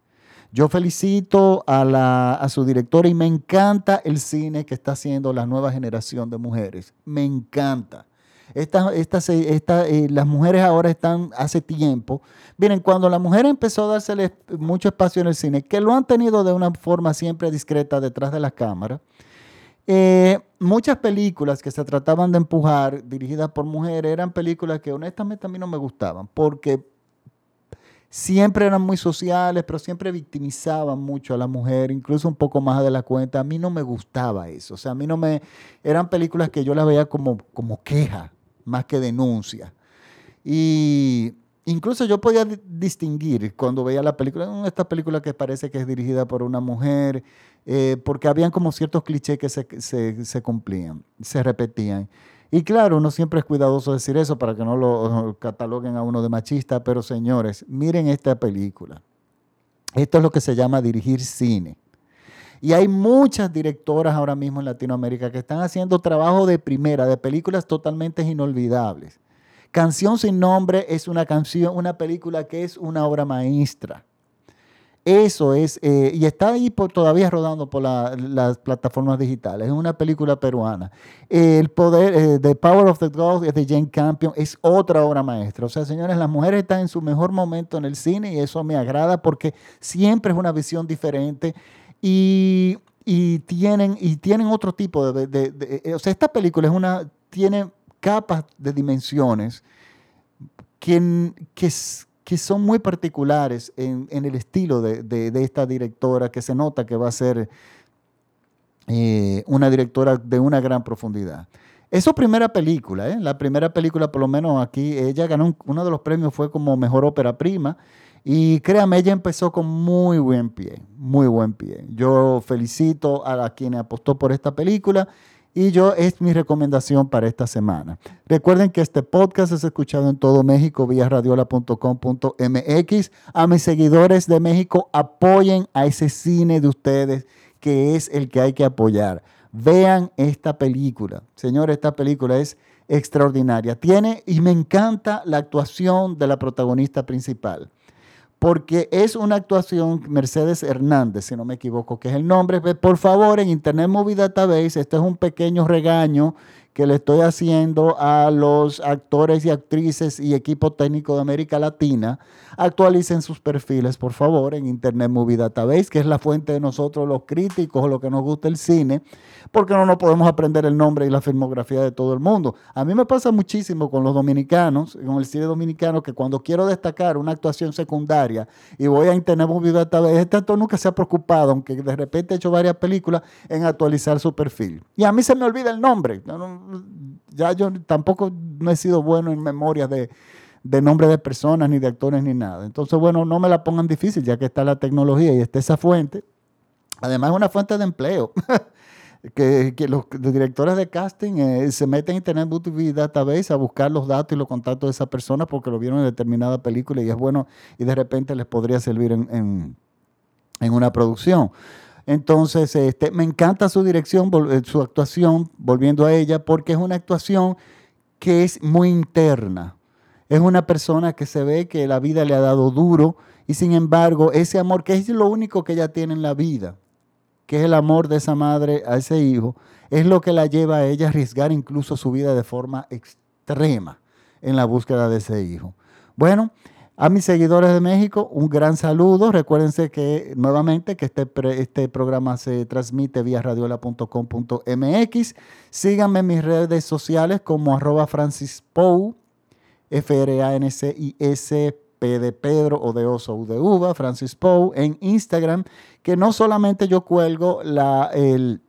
Yo 0.51 0.69
felicito 0.69 1.63
a, 1.67 2.45
su 2.49 2.65
directora 2.65 3.09
y 3.09 3.13
me 3.13 3.25
encanta 3.25 4.01
el 4.03 4.19
cine 4.19 4.65
que 4.65 4.73
está 4.73 4.93
haciendo 4.93 5.33
la 5.33 5.45
nueva 5.45 5.71
generación 5.71 6.29
de 6.29 6.37
mujeres. 6.37 6.93
Me 7.05 7.23
encanta. 7.25 8.05
Esta, 8.53 8.93
esta, 8.93 9.17
esta, 9.17 9.87
eh, 9.87 10.07
las 10.09 10.25
mujeres 10.25 10.61
ahora 10.61 10.89
están 10.89 11.31
hace 11.37 11.61
tiempo. 11.61 12.21
Miren, 12.55 12.79
cuando 12.79 13.09
la 13.09 13.19
mujer 13.19 13.45
empezó 13.45 13.83
a 13.83 13.93
dársele 13.93 14.33
mucho 14.57 14.87
espacio 14.87 15.21
en 15.21 15.27
el 15.27 15.35
cine, 15.35 15.61
que 15.61 15.81
lo 15.81 15.93
han 15.93 16.05
tenido 16.05 16.43
de 16.43 16.53
una 16.53 16.71
forma 16.71 17.13
siempre 17.13 17.51
discreta 17.51 17.99
detrás 17.99 18.31
de 18.31 18.39
las 18.39 18.53
cámaras, 18.53 19.01
eh, 19.85 20.39
muchas 20.59 20.97
películas 20.97 21.61
que 21.61 21.71
se 21.71 21.83
trataban 21.85 22.31
de 22.31 22.37
empujar, 22.37 23.07
dirigidas 23.07 23.49
por 23.51 23.65
mujeres, 23.65 24.11
eran 24.11 24.31
películas 24.31 24.79
que 24.79 24.91
honestamente 24.91 25.45
a 25.45 25.49
mí 25.49 25.59
no 25.59 25.67
me 25.67 25.77
gustaban, 25.77 26.27
porque 26.33 26.85
siempre 28.09 28.65
eran 28.65 28.81
muy 28.81 28.97
sociales, 28.97 29.63
pero 29.65 29.79
siempre 29.79 30.11
victimizaban 30.11 30.99
mucho 30.99 31.33
a 31.33 31.37
la 31.37 31.47
mujer, 31.47 31.91
incluso 31.91 32.27
un 32.27 32.35
poco 32.35 32.61
más 32.61 32.83
de 32.83 32.91
la 32.91 33.03
cuenta. 33.03 33.39
A 33.39 33.43
mí 33.43 33.59
no 33.59 33.69
me 33.69 33.81
gustaba 33.81 34.49
eso. 34.49 34.75
O 34.75 34.77
sea, 34.77 34.91
a 34.91 34.95
mí 34.95 35.07
no 35.07 35.17
me... 35.17 35.41
Eran 35.83 36.09
películas 36.09 36.49
que 36.49 36.63
yo 36.63 36.73
las 36.73 36.85
veía 36.85 37.05
como, 37.05 37.37
como 37.53 37.83
queja, 37.83 38.31
más 38.65 38.85
que 38.85 38.99
denuncia. 38.99 39.73
Y 40.43 41.33
incluso 41.65 42.05
yo 42.05 42.21
podía 42.21 42.45
distinguir 42.45 43.55
cuando 43.55 43.83
veía 43.83 44.01
la 44.01 44.15
película, 44.15 44.49
mm, 44.49 44.65
esta 44.65 44.87
película 44.87 45.21
que 45.21 45.33
parece 45.33 45.69
que 45.69 45.79
es 45.79 45.87
dirigida 45.87 46.25
por 46.25 46.41
una 46.43 46.59
mujer, 46.61 47.23
eh, 47.65 47.97
porque 48.03 48.29
habían 48.29 48.51
como 48.51 48.71
ciertos 48.71 49.03
clichés 49.03 49.37
que 49.37 49.49
se, 49.49 49.67
se, 49.81 50.23
se 50.23 50.41
cumplían, 50.41 51.03
se 51.21 51.43
repetían. 51.43 52.09
Y 52.49 52.63
claro, 52.63 52.97
uno 52.97 53.11
siempre 53.11 53.39
es 53.39 53.45
cuidadoso 53.45 53.91
de 53.91 53.95
decir 53.97 54.17
eso 54.17 54.37
para 54.37 54.55
que 54.55 54.63
no 54.63 54.77
lo 54.77 55.37
cataloguen 55.39 55.97
a 55.97 56.03
uno 56.03 56.21
de 56.21 56.29
machista, 56.29 56.83
pero 56.83 57.01
señores, 57.01 57.65
miren 57.67 58.07
esta 58.07 58.39
película. 58.39 59.01
Esto 59.93 60.17
es 60.17 60.23
lo 60.23 60.31
que 60.31 60.41
se 60.41 60.55
llama 60.55 60.81
dirigir 60.81 61.21
cine. 61.21 61.77
Y 62.61 62.73
hay 62.73 62.87
muchas 62.87 63.51
directoras 63.53 64.15
ahora 64.15 64.35
mismo 64.35 64.59
en 64.59 64.65
Latinoamérica 64.65 65.31
que 65.31 65.39
están 65.39 65.61
haciendo 65.61 65.99
trabajo 65.99 66.45
de 66.45 66.57
primera, 66.57 67.05
de 67.05 67.17
películas 67.17 67.67
totalmente 67.67 68.23
inolvidables. 68.23 69.19
Canción 69.71 70.17
sin 70.17 70.39
nombre 70.39 70.85
es 70.89 71.07
una 71.07 71.25
canción, 71.25 71.75
una 71.75 71.97
película 71.97 72.45
que 72.45 72.63
es 72.63 72.77
una 72.77 73.05
obra 73.05 73.25
maestra. 73.25 74.05
Eso 75.07 75.53
es, 75.53 75.79
eh, 75.81 76.11
y 76.13 76.25
está 76.25 76.49
ahí 76.49 76.69
todavía 76.69 77.29
rodando 77.29 77.69
por 77.69 77.81
las 77.81 78.57
plataformas 78.57 79.17
digitales. 79.17 79.67
Es 79.67 79.73
una 79.73 79.97
película 79.97 80.37
peruana. 80.37 80.91
el 81.29 81.69
poder, 81.69 82.13
eh, 82.13 82.39
The 82.39 82.55
Power 82.55 82.89
of 82.89 82.99
the 82.99 83.07
God 83.07 83.49
de 83.53 83.65
Jane 83.65 83.89
Campion 83.89 84.33
es 84.35 84.57
otra 84.59 85.05
obra 85.05 85.23
maestra. 85.23 85.65
O 85.65 85.69
sea, 85.69 85.85
señores, 85.85 86.17
las 86.17 86.27
mujeres 86.27 86.63
están 86.63 86.81
en 86.81 86.89
su 86.89 87.01
mejor 87.01 87.31
momento 87.31 87.77
en 87.77 87.85
el 87.85 87.95
cine 87.95 88.33
y 88.33 88.39
eso 88.39 88.65
me 88.65 88.75
agrada 88.75 89.21
porque 89.21 89.53
siempre 89.79 90.33
es 90.33 90.37
una 90.37 90.51
visión 90.51 90.85
diferente 90.85 91.55
y, 92.01 92.77
tienen, 93.45 93.97
y 94.01 94.17
tienen 94.17 94.47
otro 94.47 94.73
tipo 94.73 95.13
de, 95.13 95.53
eh, 95.85 95.93
O 95.93 95.99
sea, 95.99 96.11
esta 96.11 96.27
película 96.27 96.67
es 96.67 96.73
una, 96.73 97.09
tiene 97.29 97.71
capas 98.01 98.43
de 98.57 98.73
dimensiones 98.73 99.63
que, 100.79 101.31
que, 101.53 101.71
que 102.27 102.37
son 102.37 102.61
muy 102.61 102.77
particulares 102.79 103.71
en, 103.77 104.09
el 104.11 104.35
estilo 104.35 104.81
de, 104.81 105.31
esta 105.35 105.65
directora, 105.65 106.29
que 106.29 106.41
se 106.41 106.53
nota 106.53 106.85
que 106.85 106.97
va 106.97 107.07
a 107.07 107.11
ser 107.13 107.47
eh, 108.85 109.45
una 109.47 109.69
directora 109.69 110.17
de 110.17 110.37
una 110.37 110.59
gran 110.59 110.83
profundidad. 110.83 111.47
Es 111.89 112.03
su 112.03 112.13
primera 112.13 112.49
película, 112.49 113.07
¿eh? 113.07 113.15
la 113.17 113.37
primera 113.37 113.71
película, 113.71 114.11
por 114.11 114.19
lo 114.19 114.27
menos 114.27 114.61
aquí, 114.61 114.97
ella 114.97 115.25
ganó 115.25 115.55
uno 115.65 115.85
de 115.85 115.89
los 115.89 116.01
premios, 116.01 116.33
fue 116.33 116.51
como 116.51 116.75
mejor 116.75 117.05
ópera 117.05 117.37
prima. 117.37 117.77
Y 118.25 118.59
créame, 118.59 118.97
ella 118.97 119.13
empezó 119.13 119.53
con 119.53 119.65
muy 119.65 120.19
buen 120.19 120.49
pie, 120.49 120.81
muy 120.97 121.27
buen 121.27 121.53
pie. 121.53 121.85
Yo 121.95 122.43
felicito 122.45 123.25
a 123.25 123.49
quien 123.51 123.73
apostó 123.73 124.19
por 124.19 124.33
esta 124.33 124.53
película 124.53 125.07
Y 125.59 125.71
yo 125.71 125.95
es 125.95 126.21
mi 126.21 126.33
recomendación 126.33 127.09
para 127.09 127.27
esta 127.27 127.47
semana. 127.47 127.97
Recuerden 128.27 128.69
que 128.69 128.81
este 128.81 129.01
podcast 129.01 129.51
es 129.51 129.63
escuchado 129.63 130.07
en 130.07 130.17
todo 130.17 130.43
México 130.43 130.85
vía 130.85 131.09
radiola.com.mx. 131.09 133.11
A 133.33 133.47
mis 133.47 133.63
seguidores 133.63 134.27
de 134.27 134.39
México, 134.39 134.91
apoyen 134.93 135.67
a 135.73 135.87
ese 135.87 136.09
cine 136.09 136.61
de 136.61 136.67
ustedes 136.67 137.25
que 137.59 137.95
es 137.95 138.07
el 138.09 138.29
que 138.29 138.39
hay 138.39 138.53
que 138.53 138.65
apoyar. 138.65 139.23
Vean 139.51 140.11
esta 140.15 140.59
película. 140.59 141.23
Señor, 141.33 141.71
esta 141.71 141.95
película 141.95 142.37
es 142.37 142.55
extraordinaria. 142.87 143.73
Tiene 143.73 144.21
y 144.27 144.41
me 144.41 144.51
encanta 144.51 145.23
la 145.25 145.37
actuación 145.37 146.19
de 146.19 146.27
la 146.27 146.37
protagonista 146.37 147.07
principal 147.07 147.71
porque 148.39 148.87
es 148.91 149.15
una 149.15 149.35
actuación 149.35 150.03
Mercedes 150.07 150.61
Hernández, 150.63 151.25
si 151.25 151.35
no 151.35 151.45
me 151.45 151.55
equivoco, 151.55 151.99
que 151.99 152.09
es 152.09 152.15
el 152.15 152.27
nombre. 152.27 152.61
Por 152.75 152.97
favor, 152.97 153.39
en 153.39 153.49
Internet 153.49 153.87
Movie 153.87 154.15
Database, 154.15 154.79
este 154.79 154.95
es 154.95 155.01
un 155.01 155.17
pequeño 155.17 155.67
regaño 155.67 156.35
que 156.73 156.85
le 156.85 156.95
estoy 156.95 157.21
haciendo 157.21 157.95
a 157.99 158.29
los 158.29 158.79
actores 158.81 159.43
y 159.45 159.49
actrices 159.49 160.19
y 160.19 160.35
equipo 160.35 160.73
técnico 160.73 161.15
de 161.15 161.21
América 161.21 161.57
Latina. 161.57 162.19
Actualicen 162.57 163.21
sus 163.21 163.39
perfiles, 163.39 163.97
por 163.97 164.13
favor, 164.13 164.55
en 164.55 164.65
Internet 164.65 165.09
Movie 165.11 165.37
Database, 165.37 165.85
que 165.85 165.99
es 165.99 166.07
la 166.07 166.17
fuente 166.17 166.53
de 166.53 166.59
nosotros 166.59 167.07
los 167.07 167.23
críticos 167.25 167.83
o 167.83 167.87
lo 167.87 167.99
que 167.99 168.09
nos 168.09 168.23
gusta 168.23 168.47
el 168.47 168.57
cine, 168.57 169.03
porque 169.51 169.75
no 169.75 169.85
nos 169.85 169.97
podemos 169.97 170.27
aprender 170.27 170.65
el 170.65 170.75
nombre 170.75 171.05
y 171.05 171.11
la 171.11 171.21
filmografía 171.21 171.81
de 171.81 171.91
todo 171.91 172.13
el 172.13 172.19
mundo. 172.19 172.55
A 172.73 172.83
mí 172.83 172.95
me 172.95 173.05
pasa 173.05 173.31
muchísimo 173.31 173.91
con 173.91 174.03
los 174.03 174.13
dominicanos, 174.13 174.97
con 175.05 175.17
el 175.17 175.25
cine 175.25 175.45
dominicano, 175.45 176.01
que 176.01 176.13
cuando 176.13 176.41
quiero 176.41 176.65
destacar 176.65 177.15
una 177.15 177.31
actuación 177.31 177.73
secundaria 177.73 178.47
y 178.77 178.87
voy 178.87 179.07
a 179.07 179.13
Internet 179.13 179.47
Movie 179.47 179.71
Database, 179.71 180.19
este 180.19 180.37
actor 180.37 180.57
nunca 180.57 180.77
se 180.77 180.87
ha 180.87 180.95
preocupado, 180.95 181.51
aunque 181.51 181.75
de 181.75 181.95
repente 181.95 182.33
ha 182.33 182.37
hecho 182.37 182.49
varias 182.49 182.75
películas, 182.77 183.21
en 183.47 183.65
actualizar 183.65 184.19
su 184.19 184.33
perfil. 184.33 184.83
Y 184.95 185.03
a 185.03 185.11
mí 185.11 185.21
se 185.21 185.35
me 185.35 185.45
olvida 185.45 185.69
el 185.69 185.79
nombre 185.79 186.23
ya 187.37 187.51
yo 187.53 187.71
tampoco 187.85 188.31
no 188.59 188.71
he 188.71 188.75
sido 188.75 189.03
bueno 189.03 189.31
en 189.31 189.41
memoria 189.41 189.87
de, 189.87 190.09
de 190.69 190.81
nombres 190.81 191.09
de 191.09 191.17
personas, 191.17 191.69
ni 191.69 191.79
de 191.79 191.87
actores, 191.87 192.23
ni 192.23 192.33
nada. 192.33 192.65
Entonces, 192.65 192.97
bueno, 192.99 193.25
no 193.25 193.39
me 193.39 193.49
la 193.49 193.63
pongan 193.63 193.87
difícil, 193.87 194.23
ya 194.23 194.37
que 194.37 194.45
está 194.45 194.63
la 194.63 194.77
tecnología 194.77 195.33
y 195.33 195.39
está 195.39 195.59
esa 195.59 195.77
fuente. 195.77 196.23
Además, 197.01 197.31
es 197.31 197.35
una 197.35 197.49
fuente 197.49 197.77
de 197.77 197.83
empleo. 197.83 198.33
que, 199.35 199.73
los, 199.87 200.05
directores 200.19 200.75
de 200.75 200.89
casting 200.89 201.37
eh, 201.37 201.71
se 201.71 201.87
meten 201.87 202.13
en 202.13 202.17
Internet 202.17 202.47
Movie 202.47 202.93
Database 202.93 203.53
a 203.53 203.55
buscar 203.55 203.91
los 203.91 204.07
datos 204.07 204.35
y 204.35 204.39
los 204.39 204.47
contactos 204.47 204.87
de 204.87 204.91
esa 204.91 205.05
persona 205.05 205.45
porque 205.45 205.69
lo 205.69 205.79
vieron 205.79 205.99
en 205.99 206.05
determinada 206.05 206.61
película 206.61 207.01
y 207.01 207.09
es 207.09 207.15
bueno 207.15 207.47
y 207.77 207.83
de 207.83 207.95
repente 207.95 208.35
les 208.35 208.45
podría 208.45 208.79
servir 208.79 209.11
en, 209.11 209.75
en 210.59 210.73
una 210.73 210.91
producción. 210.91 211.51
Entonces, 212.05 212.73
este, 212.75 213.11
me 213.11 213.23
encanta 213.23 213.67
su 213.69 213.83
dirección, 213.83 214.31
eh, 214.49 214.61
su 214.63 214.81
actuación, 214.81 215.49
volviendo 215.57 216.05
a 216.05 216.13
ella, 216.13 216.43
porque 216.43 216.71
es 216.71 216.77
una 216.77 216.95
actuación 216.95 217.57
que 218.17 218.43
es 218.43 218.63
muy 218.63 218.89
interna. 218.89 219.76
Es 220.29 220.39
una 220.39 220.67
persona 220.67 221.13
que 221.13 221.25
se 221.25 221.43
ve 221.43 221.67
que 221.67 221.87
la 221.87 221.99
vida 221.99 222.25
le 222.25 222.35
ha 222.35 222.39
dado 222.39 222.71
duro 222.71 223.17
y 223.47 223.53
sin 223.53 223.71
embargo 223.71 224.31
ese 224.33 224.59
amor, 224.59 224.83
que 224.83 224.93
es 224.93 225.07
lo 225.09 225.27
único 225.29 225.63
que 225.63 225.73
ella 225.73 225.93
tiene 225.93 226.13
en 226.13 226.21
la 226.21 226.33
vida, 226.33 226.75
que 227.45 227.59
es 227.59 227.63
el 227.63 227.73
amor 227.73 228.09
de 228.09 228.17
esa 228.17 228.35
madre 228.35 228.83
a 228.85 228.97
ese 228.97 229.19
hijo, 229.19 229.55
es 229.89 230.05
lo 230.05 230.19
que 230.19 230.33
la 230.33 230.45
lleva 230.45 230.77
a 230.77 230.85
ella 230.85 231.07
a 231.07 231.09
arriesgar 231.09 231.51
incluso 231.51 231.95
su 231.95 232.11
vida 232.11 232.35
de 232.35 232.43
forma 232.43 232.87
extrema 232.89 233.99
en 234.41 234.55
la 234.55 234.65
búsqueda 234.65 235.07
de 235.07 235.17
ese 235.17 235.43
hijo. 235.43 235.73
Bueno, 236.17 236.51
a 236.99 237.09
mis 237.09 237.25
seguidores 237.25 237.71
de 237.71 237.79
México, 237.79 238.27
un 238.31 238.49
gran 238.49 238.75
saludo. 238.75 239.31
Recuérdense 239.31 239.91
que 239.91 240.33
nuevamente 240.35 240.97
que 240.97 241.05
este, 241.05 241.27
este 241.61 241.89
programa 241.89 242.37
se 242.37 242.65
transmite 242.65 243.21
vía 243.21 243.39
radiola.com.mx. 243.43 245.35
Síganme 245.69 246.19
en 246.19 246.27
mis 246.27 246.43
redes 246.43 246.83
sociales 246.85 247.39
como 247.41 247.75
arroba 247.75 248.07
Francis 248.07 248.63
Pou, 248.73 249.15
F-R-A-N-C-I-S, 249.89 251.75
P 251.99 252.19
de 252.19 252.31
Pedro 252.31 252.79
o 252.81 252.93
de 252.93 253.05
Oso 253.05 253.35
U 253.35 253.45
de 253.45 253.57
Uva, 253.57 253.93
Francis 253.95 254.35
Pou, 254.35 254.71
en 254.75 254.97
Instagram, 255.01 255.63
que 256.03 256.15
no 256.15 256.31
solamente 256.33 256.87
yo 256.87 257.01
cuelgo 257.01 257.61
la, 257.63 258.11
eh, 258.13 258.59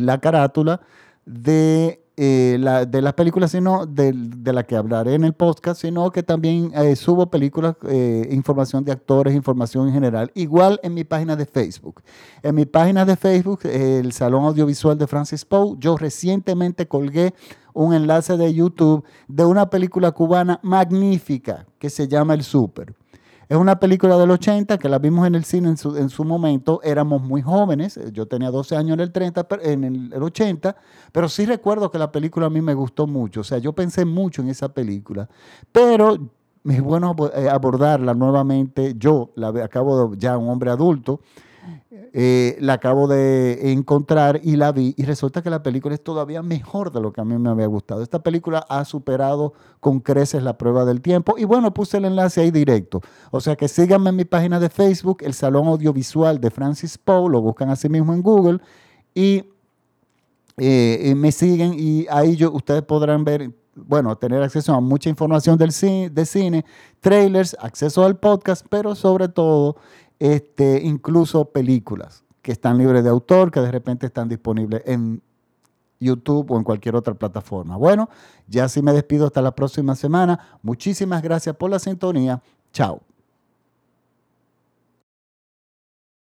la 0.00 0.18
carátula 0.18 0.80
de 1.24 1.99
eh, 2.22 2.58
de 2.86 3.00
las 3.00 3.14
películas, 3.14 3.50
sino 3.50 3.86
de, 3.86 4.12
la 4.44 4.64
que 4.64 4.76
hablaré 4.76 5.14
en 5.14 5.24
el 5.24 5.32
podcast, 5.32 5.80
sino 5.80 6.10
que 6.10 6.22
también 6.22 6.70
eh, 6.74 6.94
subo 6.94 7.30
películas, 7.30 7.76
eh, 7.88 8.28
información 8.30 8.84
de 8.84 8.92
actores, 8.92 9.34
información 9.34 9.88
en 9.88 9.94
general. 9.94 10.30
Igual 10.34 10.78
en 10.82 10.92
mi 10.92 11.02
página 11.02 11.34
de 11.34 11.46
Facebook. 11.46 12.02
En 12.42 12.56
mi 12.56 12.66
página 12.66 13.06
de 13.06 13.16
Facebook, 13.16 13.60
el 13.64 14.12
Salón 14.12 14.44
Audiovisual 14.44 14.98
de 14.98 15.06
Francis 15.06 15.46
Poe, 15.46 15.76
yo 15.78 15.96
recientemente 15.96 16.86
colgué 16.86 17.32
un 17.72 17.94
enlace 17.94 18.36
de 18.36 18.52
YouTube 18.52 19.02
de 19.26 19.46
una 19.46 19.70
película 19.70 20.10
cubana 20.12 20.60
magnífica 20.62 21.64
que 21.78 21.88
se 21.88 22.06
llama 22.06 22.34
El 22.34 22.42
Super. 22.42 22.99
Es 23.50 23.56
una 23.56 23.80
película 23.80 24.16
del 24.16 24.30
80 24.30 24.78
que 24.78 24.88
la 24.88 25.00
vimos 25.00 25.26
en 25.26 25.34
el 25.34 25.42
cine 25.44 25.70
en 25.70 25.76
su, 25.76 25.96
en 25.96 26.08
su 26.08 26.22
momento. 26.22 26.80
Éramos 26.84 27.20
muy 27.20 27.42
jóvenes. 27.42 27.98
Yo 28.12 28.28
tenía 28.28 28.48
12 28.48 28.76
años 28.76 28.94
en 28.94 29.00
el, 29.00 29.10
30, 29.10 29.48
en 29.62 29.84
el 30.12 30.22
80, 30.22 30.76
pero 31.10 31.28
sí 31.28 31.44
recuerdo 31.46 31.90
que 31.90 31.98
la 31.98 32.12
película 32.12 32.46
a 32.46 32.48
mí 32.50 32.60
me 32.60 32.74
gustó 32.74 33.08
mucho. 33.08 33.40
O 33.40 33.44
sea, 33.44 33.58
yo 33.58 33.72
pensé 33.72 34.04
mucho 34.04 34.40
en 34.40 34.50
esa 34.50 34.72
película. 34.72 35.28
Pero 35.72 36.30
es 36.64 36.80
bueno 36.80 37.16
eh, 37.34 37.48
abordarla 37.48 38.14
nuevamente. 38.14 38.94
Yo 38.96 39.32
la 39.34 39.48
acabo 39.48 40.10
de, 40.10 40.16
ya 40.16 40.38
un 40.38 40.48
hombre 40.48 40.70
adulto 40.70 41.18
eh, 42.12 42.56
la 42.60 42.74
acabo 42.74 43.08
de 43.08 43.72
encontrar 43.72 44.40
y 44.42 44.56
la 44.56 44.72
vi 44.72 44.94
y 44.96 45.04
resulta 45.04 45.42
que 45.42 45.50
la 45.50 45.62
película 45.62 45.94
es 45.94 46.02
todavía 46.02 46.42
mejor 46.42 46.92
de 46.92 47.00
lo 47.00 47.12
que 47.12 47.20
a 47.20 47.24
mí 47.24 47.36
me 47.38 47.50
había 47.50 47.66
gustado. 47.66 48.02
Esta 48.02 48.22
película 48.22 48.64
ha 48.68 48.84
superado 48.84 49.52
con 49.80 50.00
creces 50.00 50.42
la 50.42 50.58
prueba 50.58 50.84
del 50.84 51.00
tiempo 51.00 51.36
y 51.38 51.44
bueno, 51.44 51.72
puse 51.74 51.98
el 51.98 52.04
enlace 52.04 52.40
ahí 52.40 52.50
directo. 52.50 53.00
O 53.30 53.40
sea 53.40 53.56
que 53.56 53.68
síganme 53.68 54.10
en 54.10 54.16
mi 54.16 54.24
página 54.24 54.60
de 54.60 54.68
Facebook, 54.68 55.18
el 55.22 55.34
Salón 55.34 55.66
Audiovisual 55.68 56.40
de 56.40 56.50
Francis 56.50 56.98
Poe, 56.98 57.30
lo 57.30 57.40
buscan 57.40 57.70
así 57.70 57.88
mismo 57.88 58.12
en 58.12 58.22
Google 58.22 58.60
y 59.14 59.44
eh, 60.56 61.14
me 61.16 61.32
siguen 61.32 61.74
y 61.76 62.06
ahí 62.10 62.36
yo, 62.36 62.52
ustedes 62.52 62.82
podrán 62.82 63.24
ver 63.24 63.50
bueno, 63.74 64.16
tener 64.16 64.42
acceso 64.42 64.74
a 64.74 64.80
mucha 64.80 65.08
información 65.08 65.56
del 65.56 65.72
cine, 65.72 66.10
de 66.10 66.26
cine, 66.26 66.64
trailers, 67.00 67.56
acceso 67.60 68.04
al 68.04 68.18
podcast, 68.18 68.66
pero 68.68 68.94
sobre 68.94 69.28
todo 69.28 69.76
este, 70.20 70.82
incluso 70.84 71.46
películas 71.46 72.22
que 72.42 72.52
están 72.52 72.78
libres 72.78 73.02
de 73.02 73.10
autor, 73.10 73.50
que 73.50 73.60
de 73.60 73.72
repente 73.72 74.06
están 74.06 74.28
disponibles 74.28 74.82
en 74.86 75.20
YouTube 75.98 76.50
o 76.52 76.56
en 76.56 76.64
cualquier 76.64 76.94
otra 76.94 77.14
plataforma. 77.14 77.76
Bueno, 77.76 78.08
ya 78.46 78.68
sí 78.68 78.82
me 78.82 78.92
despido 78.92 79.26
hasta 79.26 79.42
la 79.42 79.54
próxima 79.54 79.96
semana. 79.96 80.58
Muchísimas 80.62 81.22
gracias 81.22 81.56
por 81.56 81.70
la 81.70 81.78
sintonía. 81.78 82.40
Chao. 82.72 83.02